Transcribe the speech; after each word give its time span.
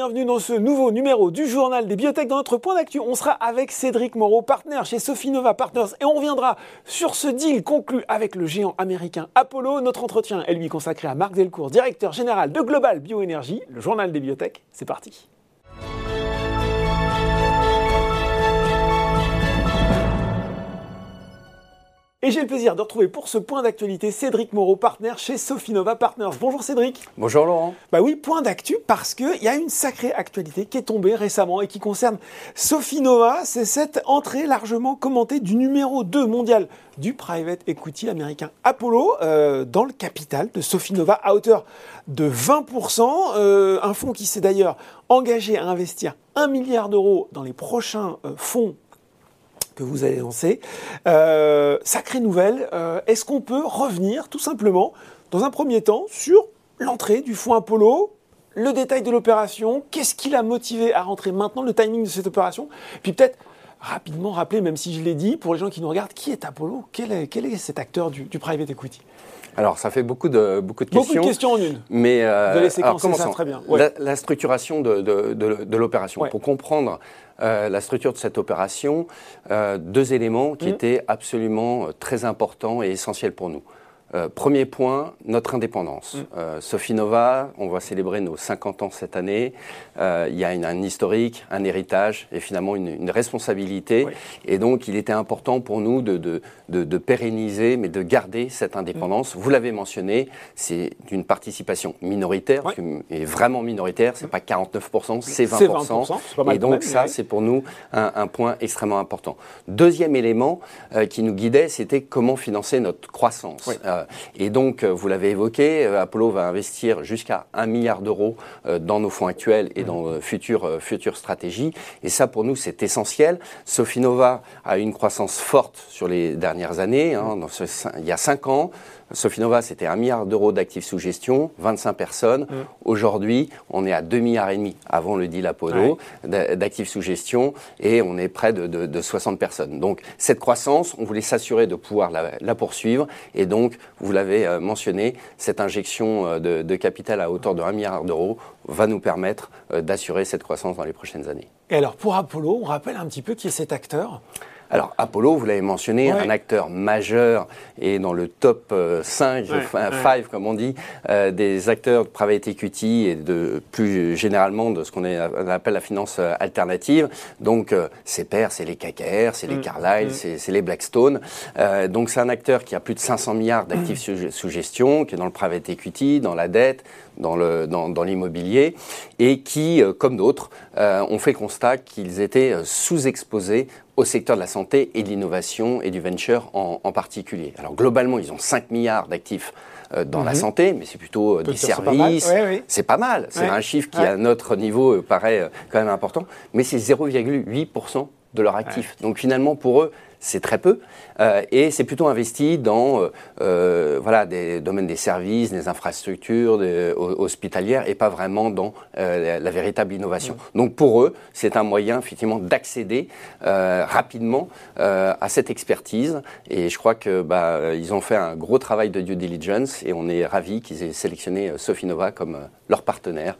bienvenue 0.00 0.24
dans 0.24 0.38
ce 0.38 0.54
nouveau 0.54 0.92
numéro 0.92 1.30
du 1.30 1.46
journal 1.46 1.86
des 1.86 1.94
biotech. 1.94 2.26
Dans 2.26 2.36
notre 2.36 2.56
point 2.56 2.74
d'actu, 2.74 2.98
on 3.00 3.14
sera 3.14 3.32
avec 3.32 3.70
Cédric 3.70 4.14
Moreau, 4.14 4.40
partenaire 4.40 4.86
chez 4.86 4.98
Sofinova 4.98 5.52
Partners, 5.52 5.94
et 6.00 6.06
on 6.06 6.14
reviendra 6.14 6.56
sur 6.86 7.14
ce 7.14 7.28
deal 7.28 7.62
conclu 7.62 8.02
avec 8.08 8.34
le 8.34 8.46
géant 8.46 8.74
américain 8.78 9.28
Apollo. 9.34 9.82
Notre 9.82 10.02
entretien 10.02 10.42
est 10.44 10.54
lui 10.54 10.70
consacré 10.70 11.06
à 11.06 11.14
Marc 11.14 11.34
Delcourt, 11.34 11.70
directeur 11.70 12.14
général 12.14 12.50
de 12.50 12.62
Global 12.62 13.00
Bioénergie, 13.00 13.60
le 13.68 13.82
journal 13.82 14.10
des 14.10 14.20
biotech. 14.20 14.62
C'est 14.72 14.86
parti. 14.86 15.28
Et 22.22 22.30
j'ai 22.32 22.42
le 22.42 22.46
plaisir 22.46 22.76
de 22.76 22.82
retrouver 22.82 23.08
pour 23.08 23.28
ce 23.28 23.38
point 23.38 23.62
d'actualité 23.62 24.10
Cédric 24.10 24.52
Moreau, 24.52 24.76
partenaire 24.76 25.18
chez 25.18 25.38
Sofinova 25.38 25.96
Partners. 25.96 26.36
Bonjour 26.38 26.62
Cédric. 26.62 27.08
Bonjour 27.16 27.46
Laurent. 27.46 27.74
Bah 27.92 28.02
oui, 28.02 28.14
point 28.14 28.42
d'actu 28.42 28.76
parce 28.86 29.14
qu'il 29.14 29.42
y 29.42 29.48
a 29.48 29.56
une 29.56 29.70
sacrée 29.70 30.12
actualité 30.12 30.66
qui 30.66 30.76
est 30.76 30.82
tombée 30.82 31.14
récemment 31.14 31.62
et 31.62 31.66
qui 31.66 31.78
concerne 31.78 32.18
Sofinova. 32.54 33.38
C'est 33.44 33.64
cette 33.64 34.02
entrée 34.04 34.46
largement 34.46 34.96
commentée 34.96 35.40
du 35.40 35.56
numéro 35.56 36.04
2 36.04 36.26
mondial 36.26 36.68
du 36.98 37.14
private 37.14 37.66
equity 37.66 38.10
américain 38.10 38.50
Apollo 38.64 39.14
euh, 39.22 39.64
dans 39.64 39.84
le 39.84 39.92
capital 39.92 40.50
de 40.52 40.60
Sofinova 40.60 41.14
à 41.22 41.34
hauteur 41.34 41.64
de 42.06 42.28
20%. 42.28 43.08
Euh, 43.36 43.78
un 43.82 43.94
fonds 43.94 44.12
qui 44.12 44.26
s'est 44.26 44.42
d'ailleurs 44.42 44.76
engagé 45.08 45.56
à 45.56 45.64
investir 45.64 46.16
1 46.34 46.48
milliard 46.48 46.90
d'euros 46.90 47.28
dans 47.32 47.44
les 47.44 47.54
prochains 47.54 48.18
euh, 48.26 48.34
fonds 48.36 48.76
que 49.74 49.82
vous 49.82 50.04
allez 50.04 50.16
lancer. 50.16 50.60
Euh, 51.06 51.78
sacrée 51.82 52.20
nouvelle, 52.20 52.68
euh, 52.72 53.00
est-ce 53.06 53.24
qu'on 53.24 53.40
peut 53.40 53.64
revenir 53.64 54.28
tout 54.28 54.38
simplement, 54.38 54.92
dans 55.30 55.44
un 55.44 55.50
premier 55.50 55.82
temps, 55.82 56.06
sur 56.08 56.46
l'entrée 56.78 57.20
du 57.20 57.34
fonds 57.34 57.54
Apollo 57.54 58.12
le 58.54 58.72
détail 58.72 59.02
de 59.02 59.10
l'opération, 59.12 59.84
qu'est-ce 59.92 60.14
qui 60.14 60.28
l'a 60.28 60.42
motivé 60.42 60.92
à 60.92 61.02
rentrer 61.02 61.30
maintenant, 61.30 61.62
le 61.62 61.72
timing 61.72 62.02
de 62.02 62.08
cette 62.08 62.26
opération, 62.26 62.68
puis 63.02 63.12
peut-être 63.12 63.38
rapidement 63.80 64.30
rappeler, 64.30 64.60
même 64.60 64.76
si 64.76 64.94
je 64.94 65.02
l'ai 65.02 65.14
dit, 65.14 65.36
pour 65.36 65.54
les 65.54 65.60
gens 65.60 65.70
qui 65.70 65.80
nous 65.80 65.88
regardent, 65.88 66.12
qui 66.12 66.30
est 66.30 66.44
Apollo? 66.44 66.84
Quel 66.92 67.12
est, 67.12 67.26
quel 67.26 67.46
est 67.46 67.56
cet 67.56 67.78
acteur 67.78 68.10
du, 68.10 68.24
private 68.38 68.70
equity? 68.70 69.00
Alors, 69.56 69.78
ça 69.78 69.90
fait 69.90 70.04
beaucoup 70.04 70.28
de, 70.28 70.60
beaucoup 70.60 70.84
de 70.84 70.90
questions. 70.90 71.14
Beaucoup 71.14 71.24
de 71.24 71.28
questions 71.28 71.52
en 71.52 71.56
une. 71.56 71.80
Mais 71.90 72.22
euh, 72.22 72.52
Vous 72.52 72.58
allez 72.58 72.70
séquencer 72.70 73.12
ça 73.14 73.28
très 73.28 73.44
bien. 73.44 73.62
La, 73.98 74.16
structuration 74.16 74.80
de, 74.80 75.00
de, 75.00 75.34
de 75.34 75.76
l'opération. 75.76 76.22
Pour 76.30 76.40
comprendre 76.40 77.00
euh, 77.42 77.68
la 77.70 77.80
structure 77.80 78.12
de 78.12 78.18
cette 78.18 78.36
opération, 78.36 79.06
euh, 79.50 79.78
deux 79.78 80.12
éléments 80.12 80.56
qui 80.56 80.66
mmh. 80.66 80.74
étaient 80.74 81.04
absolument 81.08 81.86
euh, 81.86 81.92
très 81.98 82.26
importants 82.26 82.82
et 82.82 82.88
essentiels 82.88 83.32
pour 83.32 83.48
nous. 83.48 83.62
Euh, 84.14 84.28
premier 84.28 84.64
point, 84.64 85.14
notre 85.24 85.54
indépendance. 85.54 86.14
Mm. 86.14 86.18
Euh, 86.36 86.60
Sophie 86.60 86.94
Nova, 86.94 87.52
on 87.58 87.68
va 87.68 87.78
célébrer 87.78 88.20
nos 88.20 88.36
50 88.36 88.82
ans 88.82 88.90
cette 88.90 89.16
année. 89.16 89.52
Euh, 89.98 90.26
il 90.28 90.36
y 90.36 90.44
a 90.44 90.48
un 90.48 90.82
historique, 90.82 91.44
un 91.50 91.62
héritage 91.62 92.26
et 92.32 92.40
finalement 92.40 92.74
une, 92.74 93.10
responsabilité. 93.10 94.06
Et 94.44 94.58
donc, 94.58 94.88
il 94.88 94.96
était 94.96 95.12
important 95.12 95.60
pour 95.60 95.80
nous 95.80 96.00
de, 96.02 96.16
de, 96.16 96.40
de, 96.68 96.98
pérenniser, 96.98 97.76
mais 97.76 97.88
de 97.88 98.02
garder 98.02 98.48
cette 98.48 98.76
indépendance. 98.76 99.34
Mm. 99.34 99.38
Vous 99.38 99.50
l'avez 99.50 99.72
mentionné, 99.72 100.28
c'est 100.54 100.90
une 101.10 101.24
participation 101.24 101.94
minoritaire, 102.02 102.62
et 103.10 103.24
vraiment 103.24 103.62
minoritaire. 103.62 104.16
C'est 104.16 104.26
mm. 104.26 104.30
pas 104.30 104.38
49%, 104.38 105.20
c'est 105.22 105.44
20%. 105.44 106.52
et 106.52 106.58
donc, 106.58 106.82
ça, 106.82 107.06
c'est 107.06 107.24
pour 107.24 107.42
nous 107.42 107.62
un, 107.92 108.12
un, 108.14 108.26
point 108.26 108.56
extrêmement 108.60 108.98
important. 108.98 109.36
Deuxième 109.68 110.14
élément 110.16 110.60
qui 111.08 111.22
nous 111.22 111.34
guidait, 111.34 111.68
c'était 111.68 112.02
comment 112.02 112.36
financer 112.36 112.80
notre 112.80 113.10
croissance. 113.10 113.68
Euh, 114.00 114.04
et 114.36 114.50
donc, 114.50 114.84
euh, 114.84 114.88
vous 114.88 115.08
l'avez 115.08 115.30
évoqué, 115.30 115.86
euh, 115.86 116.00
Apollo 116.00 116.30
va 116.30 116.48
investir 116.48 117.04
jusqu'à 117.04 117.46
1 117.52 117.66
milliard 117.66 118.00
d'euros 118.02 118.36
dans 118.80 119.00
nos 119.00 119.10
fonds 119.10 119.26
actuels 119.26 119.70
et 119.74 119.84
dans 119.84 120.20
futures, 120.20 120.78
futures 120.80 121.16
stratégies. 121.16 121.72
Et 122.02 122.08
ça, 122.08 122.26
pour 122.26 122.44
nous, 122.44 122.56
c'est 122.56 122.82
essentiel. 122.82 123.38
Sofinova 123.64 124.42
a 124.64 124.78
une 124.78 124.92
croissance 124.92 125.38
forte 125.38 125.84
sur 125.88 126.08
les 126.08 126.36
dernières 126.36 126.78
années. 126.78 127.14
Hein, 127.14 127.38
il 127.98 128.04
y 128.04 128.12
a 128.12 128.16
5 128.16 128.46
ans, 128.46 128.70
Sofinova, 129.12 129.62
c'était 129.62 129.86
1 129.86 129.96
milliard 129.96 130.26
d'euros 130.26 130.52
d'actifs 130.52 130.84
sous 130.84 130.98
gestion, 130.98 131.50
25 131.58 131.92
personnes. 131.94 132.42
Mm. 132.42 132.54
Aujourd'hui, 132.84 133.50
on 133.70 133.86
est 133.86 133.92
à 133.92 134.02
2 134.02 134.18
milliards 134.18 134.50
et 134.50 134.56
demi 134.56 134.76
avant 134.86 135.16
le 135.16 135.28
deal 135.28 135.46
Apollo 135.46 135.98
d'actifs 136.24 136.88
sous 136.88 137.02
gestion 137.02 137.54
et 137.80 138.02
on 138.02 138.18
est 138.18 138.28
près 138.28 138.52
de, 138.52 139.00
60 139.00 139.38
personnes. 139.38 139.80
Donc 139.80 140.02
cette 140.18 140.38
croissance, 140.38 140.94
on 140.98 141.04
voulait 141.04 141.20
s'assurer 141.20 141.66
de 141.66 141.74
pouvoir 141.74 142.10
la, 142.10 142.54
poursuivre 142.54 143.06
et 143.34 143.46
donc, 143.46 143.78
vous 144.00 144.12
l'avez 144.12 144.46
euh, 144.46 144.60
mentionné, 144.60 145.14
cette 145.38 145.60
injection 145.60 146.26
euh, 146.26 146.38
de, 146.38 146.62
de, 146.62 146.76
capital 146.76 147.20
à 147.20 147.30
hauteur 147.30 147.54
de 147.54 147.62
1 147.62 147.72
milliard 147.72 148.04
d'euros 148.04 148.38
va 148.66 148.86
nous 148.86 149.00
permettre 149.00 149.50
euh, 149.72 149.80
d'assurer 149.80 150.24
cette 150.24 150.42
croissance 150.42 150.76
dans 150.76 150.84
les 150.84 150.92
prochaines 150.92 151.28
années. 151.28 151.48
Et 151.70 151.76
alors 151.76 151.96
pour 151.96 152.14
Apollo, 152.16 152.60
on 152.62 152.64
rappelle 152.64 152.96
un 152.96 153.06
petit 153.06 153.22
peu 153.22 153.34
qui 153.34 153.48
est 153.48 153.50
cet 153.50 153.72
acteur? 153.72 154.20
Alors 154.70 154.94
Apollo, 154.98 155.36
vous 155.36 155.46
l'avez 155.46 155.60
mentionné, 155.60 156.12
un 156.12 156.30
acteur 156.30 156.70
majeur 156.70 157.48
et 157.80 157.98
dans 157.98 158.12
le 158.12 158.28
top 158.28 158.72
5, 159.02 159.46
euh, 159.50 159.90
5 160.02 160.28
comme 160.28 160.46
on 160.46 160.54
dit, 160.54 160.76
euh, 161.08 161.32
des 161.32 161.68
acteurs 161.68 162.04
de 162.04 162.08
private 162.08 162.46
equity 162.46 163.08
et 163.08 163.16
de 163.16 163.62
plus 163.72 164.16
généralement 164.16 164.70
de 164.70 164.84
ce 164.84 164.92
qu'on 164.92 165.04
appelle 165.04 165.74
la 165.74 165.80
finance 165.80 166.16
euh, 166.20 166.34
alternative. 166.38 167.08
Donc 167.40 167.74
ses 168.04 168.24
pairs, 168.24 168.52
c'est 168.52 168.64
les 168.64 168.76
KKR, 168.76 169.34
c'est 169.34 169.48
les 169.48 169.56
mm. 169.56 169.60
Carlyle, 169.60 170.08
mm. 170.08 170.36
c'est 170.38 170.52
les 170.52 170.62
Blackstone. 170.62 171.20
donc 171.88 172.10
c'est 172.10 172.20
un 172.20 172.28
acteur 172.28 172.64
qui 172.64 172.74
a 172.74 172.80
plus 172.80 172.94
de 172.94 173.00
500 173.00 173.34
milliards 173.34 173.66
d'actifs 173.66 174.08
mm. 174.08 174.30
sous, 174.30 174.48
gestion, 174.48 175.04
qui 175.04 175.14
est 175.14 175.18
dans 175.18 175.24
le 175.24 175.30
private 175.30 175.68
equity, 175.68 176.20
dans 176.20 176.34
la 176.34 176.48
dette, 176.48 176.84
dans 177.20 178.04
l'immobilier, 178.04 178.70
dans, 178.70 179.24
et 179.24 179.40
qui, 179.40 179.82
comme 179.98 180.16
d'autres, 180.16 180.50
ont 180.76 181.18
fait 181.18 181.34
constat 181.34 181.78
qu'ils 181.78 182.20
étaient 182.20 182.54
sous-exposés 182.64 183.68
au 184.00 184.04
secteur 184.04 184.36
de 184.36 184.40
la 184.40 184.46
santé 184.46 184.90
et 184.94 185.02
de 185.02 185.08
l'innovation 185.08 185.82
et 185.82 185.90
du 185.90 186.00
venture 186.00 186.50
en, 186.54 186.92
particulier. 186.92 187.52
Alors 187.58 187.74
globalement, 187.74 188.18
ils 188.18 188.32
ont 188.32 188.38
5 188.38 188.70
milliards 188.70 189.08
d'actifs 189.08 189.52
euh, 189.94 190.04
dans 190.04 190.24
la 190.24 190.32
mhm. 190.32 190.36
santé, 190.36 190.72
mais 190.72 190.86
c'est 190.86 190.98
plutôt 190.98 191.40
euh, 191.40 191.42
des 191.42 191.56
services. 191.56 192.32
C'est 192.66 192.82
pas 192.82 192.96
mal. 192.96 193.26
C'est 193.30 193.46
un 193.46 193.60
chiffre 193.60 193.90
qui, 193.90 193.98
à 193.98 194.16
notre 194.16 194.56
niveau, 194.56 194.94
euh, 194.94 195.02
paraît 195.02 195.50
quand 195.70 195.78
même 195.78 195.88
important, 195.88 196.26
mais 196.54 196.64
c'est 196.64 196.78
0,8% 196.78 198.08
de 198.32 198.42
leur 198.42 198.56
actif. 198.56 198.96
Donc 199.02 199.18
finalement, 199.18 199.54
pour 199.54 199.82
eux, 199.82 199.92
c'est 200.20 200.40
très 200.40 200.58
peu, 200.58 200.80
euh, 201.18 201.42
et 201.50 201.70
c'est 201.70 201.84
plutôt 201.84 202.06
investi 202.06 202.58
dans 202.58 203.00
euh, 203.00 203.08
euh, 203.40 203.98
voilà, 204.02 204.26
des 204.26 204.60
domaines 204.60 204.86
des 204.86 204.96
services, 204.96 205.50
des 205.50 205.66
infrastructures 205.66 206.58
des, 206.58 206.92
hospitalières, 206.96 207.88
et 207.88 207.94
pas 207.94 208.10
vraiment 208.10 208.50
dans 208.50 208.74
la, 208.94 209.50
véritable 209.50 209.94
innovation. 209.94 210.36
Donc 210.54 210.74
pour 210.74 211.02
eux, 211.02 211.14
c'est 211.32 211.56
un 211.56 211.62
moyen 211.62 211.98
effectivement 211.98 212.38
d'accéder 212.38 213.08
rapidement 213.40 214.48
à 214.76 215.28
cette 215.28 215.50
expertise, 215.50 216.20
et 216.48 216.68
je 216.68 216.78
crois 216.78 216.94
que 216.94 217.22
bah, 217.22 217.74
ils 217.74 217.94
ont 217.94 218.00
fait 218.00 218.16
un 218.16 218.36
gros 218.36 218.58
travail 218.58 218.90
de 218.90 219.00
due 219.00 219.16
diligence, 219.16 219.82
et 219.82 219.92
on 219.92 220.08
est 220.08 220.26
ravis 220.26 220.60
qu'ils 220.60 220.82
aient 220.82 220.92
sélectionné 220.92 221.52
Sofinova 221.56 222.12
comme 222.12 222.38
leur 222.68 222.82
partenaire 222.82 223.36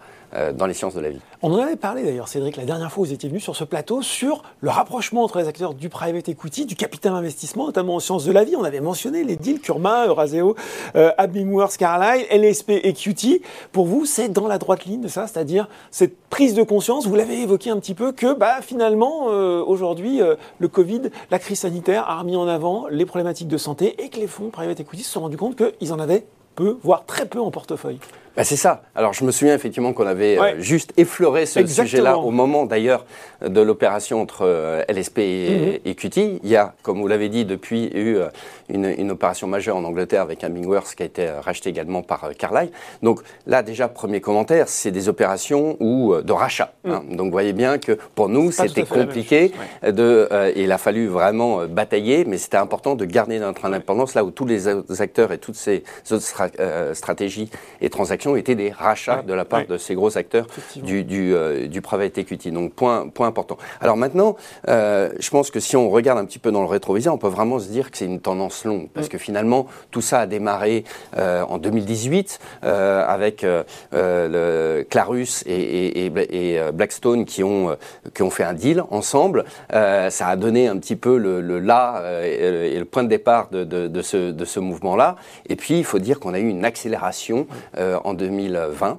dans 0.55 0.67
les 0.67 0.75
sciences 0.75 0.95
de 0.95 1.01
la 1.01 1.11
vie. 1.11 1.21
On 1.43 1.53
en 1.53 1.59
avait 1.59 1.77
parlé 1.77 2.05
d'ailleurs, 2.05 2.29
Cédric, 2.29 2.57
la 2.57 2.65
dernière 2.65 2.91
fois 2.91 3.03
où 3.03 3.07
vous 3.07 3.13
étiez 3.13 3.29
venu 3.29 3.41
sur 3.41 3.57
ce 3.57 3.65
plateau, 3.65 4.03
sur 4.03 4.43
le 4.61 4.71
rapprochement 4.71 5.25
entre 5.25 5.39
les 5.39 5.49
acteurs 5.49 5.75
du 5.75 5.89
private 5.89 6.29
equity, 6.29 6.67
du 6.71 6.77
capital 6.77 7.15
investissement, 7.15 7.67
notamment 7.67 7.97
en 7.97 7.99
sciences 7.99 8.25
de 8.25 8.31
la 8.31 8.45
vie. 8.45 8.55
On 8.55 8.63
avait 8.63 8.81
mentionné 8.81 9.25
les 9.25 9.35
deals 9.35 9.61
Kurma, 9.61 10.07
Euraseo, 10.07 10.55
euh, 10.95 11.11
Abimworth, 11.19 11.77
Carlyle, 11.77 12.25
LSP 12.31 12.71
et 12.85 12.93
QT. 12.93 13.43
Pour 13.73 13.87
vous, 13.87 14.07
c'est 14.07 14.29
dans 14.29 14.47
la 14.47 14.57
droite 14.57 14.85
ligne 14.85 15.01
de 15.01 15.09
ça, 15.09 15.27
c'est-à-dire 15.27 15.69
cette 15.91 16.17
prise 16.31 16.55
de 16.55 16.63
conscience, 16.63 17.09
vous 17.09 17.17
l'avez 17.17 17.43
évoqué 17.43 17.71
un 17.71 17.81
petit 17.81 17.95
peu, 17.95 18.13
que 18.13 18.35
bah, 18.35 18.61
finalement, 18.63 19.31
euh, 19.31 19.65
aujourd'hui, 19.67 20.21
le 20.59 20.69
Covid, 20.69 21.11
la 21.33 21.41
crise 21.41 21.59
sanitaire 21.59 22.09
a 22.09 22.21
remis 22.21 22.37
en 22.37 22.47
avant 22.47 22.87
les 22.89 23.05
problématiques 23.05 23.49
de 23.49 23.59
santé 23.59 24.01
et 24.01 24.09
que 24.09 24.21
les 24.21 24.29
fonds 24.29 24.51
private 24.51 24.79
equity 24.79 25.03
se 25.03 25.11
sont 25.11 25.23
rendus 25.23 25.37
compte 25.37 25.57
qu'ils 25.57 25.93
en 25.93 25.99
avaient 25.99 26.25
peu, 26.55 26.79
voire 26.85 27.05
très 27.05 27.27
peu 27.27 27.41
en 27.41 27.51
portefeuille. 27.51 27.99
Bah, 28.37 28.45
c'est 28.45 28.57
ça. 28.57 28.83
Alors 28.95 29.13
je 29.13 29.25
me 29.25 29.33
souviens 29.33 29.55
effectivement 29.55 29.93
qu'on 29.93 30.07
avait 30.07 30.39
euh, 30.39 30.61
juste 30.61 30.93
effleuré 30.97 31.47
ce 31.47 31.67
sujet-là 31.67 32.17
au 32.17 32.31
moment 32.31 32.65
d'ailleurs 32.65 33.05
de 33.45 33.61
l'opération 33.61 34.21
entre 34.21 34.43
euh, 34.43 34.85
LSP 34.89 35.19
et, 35.19 35.81
mhm. 35.85 35.95
QT. 35.95 36.41
Il 36.43 36.49
y 36.49 36.57
a, 36.57 36.75
comme 36.83 37.01
vous 37.01 37.09
l'avez 37.09 37.29
dit, 37.29 37.45
depuis 37.45 37.91
eu 37.93 38.17
euh, 38.17 38.29
une, 38.69 39.11
opération 39.11 39.49
majeure 39.49 39.77
en 39.77 39.85
Angleterre 39.85 40.23
avec 40.23 40.45
un 40.45 40.51
Bingworth 40.51 40.95
qui 40.95 41.03
a 41.03 41.07
été 41.07 41.29
racheté 41.29 41.71
également 41.71 42.03
par 42.03 42.31
Carlyle. 42.39 42.71
Donc 43.03 43.21
là 43.47 43.65
déjà, 43.65 43.89
premier 43.89 44.21
commentaire, 44.21 44.69
c'est 44.69 44.93
des 44.93 45.09
opérations 45.09 45.77
ou 45.81 46.15
de 46.23 46.33
rachat. 46.33 46.73
Hein. 46.85 47.03
Mhm. 47.09 47.17
Donc 47.17 47.27
vous 47.27 47.33
voyez 47.33 47.53
bien 47.53 47.79
que 47.79 47.99
pour 48.15 48.29
nous, 48.29 48.53
c'était 48.53 48.85
compliqué 48.85 49.51
de, 49.83 50.29
et 50.55 50.63
il 50.63 50.73
a 50.73 50.79
fallu 50.79 51.09
vraiment 51.09 51.67
batailler, 51.67 52.25
mais 52.25 52.39
c'était 52.39 52.59
important 52.59 52.95
de 52.95 53.05
garder 53.05 53.41
notre 53.41 53.65
indépendance 53.65 54.15
là 54.15 54.23
où 54.23 54.31
tous 54.31 54.47
les 54.47 54.69
acteurs 55.01 55.33
et 55.33 55.39
toutes 55.39 55.57
ces 55.57 55.83
autres 56.11 56.95
stratégies 56.95 57.51
et 57.81 57.91
transactions 57.91 58.20
étaient 58.37 58.55
des 58.55 58.71
rachats 58.71 59.23
de 59.23 59.35
la 59.35 59.45
part 59.45 59.67
de 59.67 59.77
ces 59.77 59.95
gros 59.95 60.17
acteurs 60.17 60.47
du, 60.77 61.05
du, 61.05 61.35
du, 61.69 61.81
private 61.81 62.19
equity. 62.19 62.51
Donc, 62.51 62.73
point, 62.75 63.09
point 63.09 63.27
important. 63.27 63.59
Alors 63.81 63.97
maintenant, 63.97 64.37
je 64.67 65.31
pense 65.31 65.51
que 65.51 65.61
si 65.61 65.77
on 65.77 65.91
regarde 65.91 66.19
un 66.19 66.25
petit 66.25 66.39
peu 66.39 66.53
dans 66.53 66.63
le 66.63 66.69
rétroviseur, 66.69 67.15
on 67.15 67.19
peut 67.19 67.29
vraiment 67.29 67.59
se 67.59 67.69
dire 67.69 67.91
que 67.91 67.97
c'est 67.97 68.07
une 68.07 68.21
tendance 68.21 68.65
longue, 68.65 68.89
parce 68.93 69.07
mm. 69.07 69.11
que 69.11 69.19
finalement, 69.19 69.67
tout 69.91 70.01
ça 70.01 70.21
a 70.21 70.27
démarré 70.27 70.85
en 71.17 71.59
2018 71.59 72.41
avec 72.63 73.45
le 73.93 74.83
Clarus 74.89 75.43
et, 75.47 76.07
et, 76.07 76.61
Blackstone 76.73 77.25
qui 77.25 77.43
ont, 77.43 77.77
qui 78.15 78.23
ont 78.23 78.31
fait 78.31 78.45
un 78.45 78.55
deal 78.55 78.85
ensemble. 78.91 79.45
ça 79.71 80.29
a 80.29 80.37
donné 80.37 80.69
un 80.69 80.79
petit 80.79 80.97
peu 80.97 81.17
le, 81.17 81.41
le 81.41 81.59
là 81.59 82.03
et 82.25 82.79
le 82.79 82.85
point 82.85 83.03
de 83.03 83.09
départ 83.09 83.49
de, 83.51 83.65
de, 83.65 83.89
de 83.89 84.03
ce, 84.03 84.31
de 84.31 84.45
ce 84.45 84.61
mouvement-là. 84.61 85.17
Et 85.49 85.57
puis, 85.57 85.79
il 85.79 85.85
faut 85.85 85.99
dire 85.99 86.21
qu'on 86.21 86.35
a 86.35 86.39
eu 86.39 86.49
une 86.49 86.65
accélération 86.65 87.47
euh, 87.79 87.99
en 88.11 88.17
2020 88.17 88.99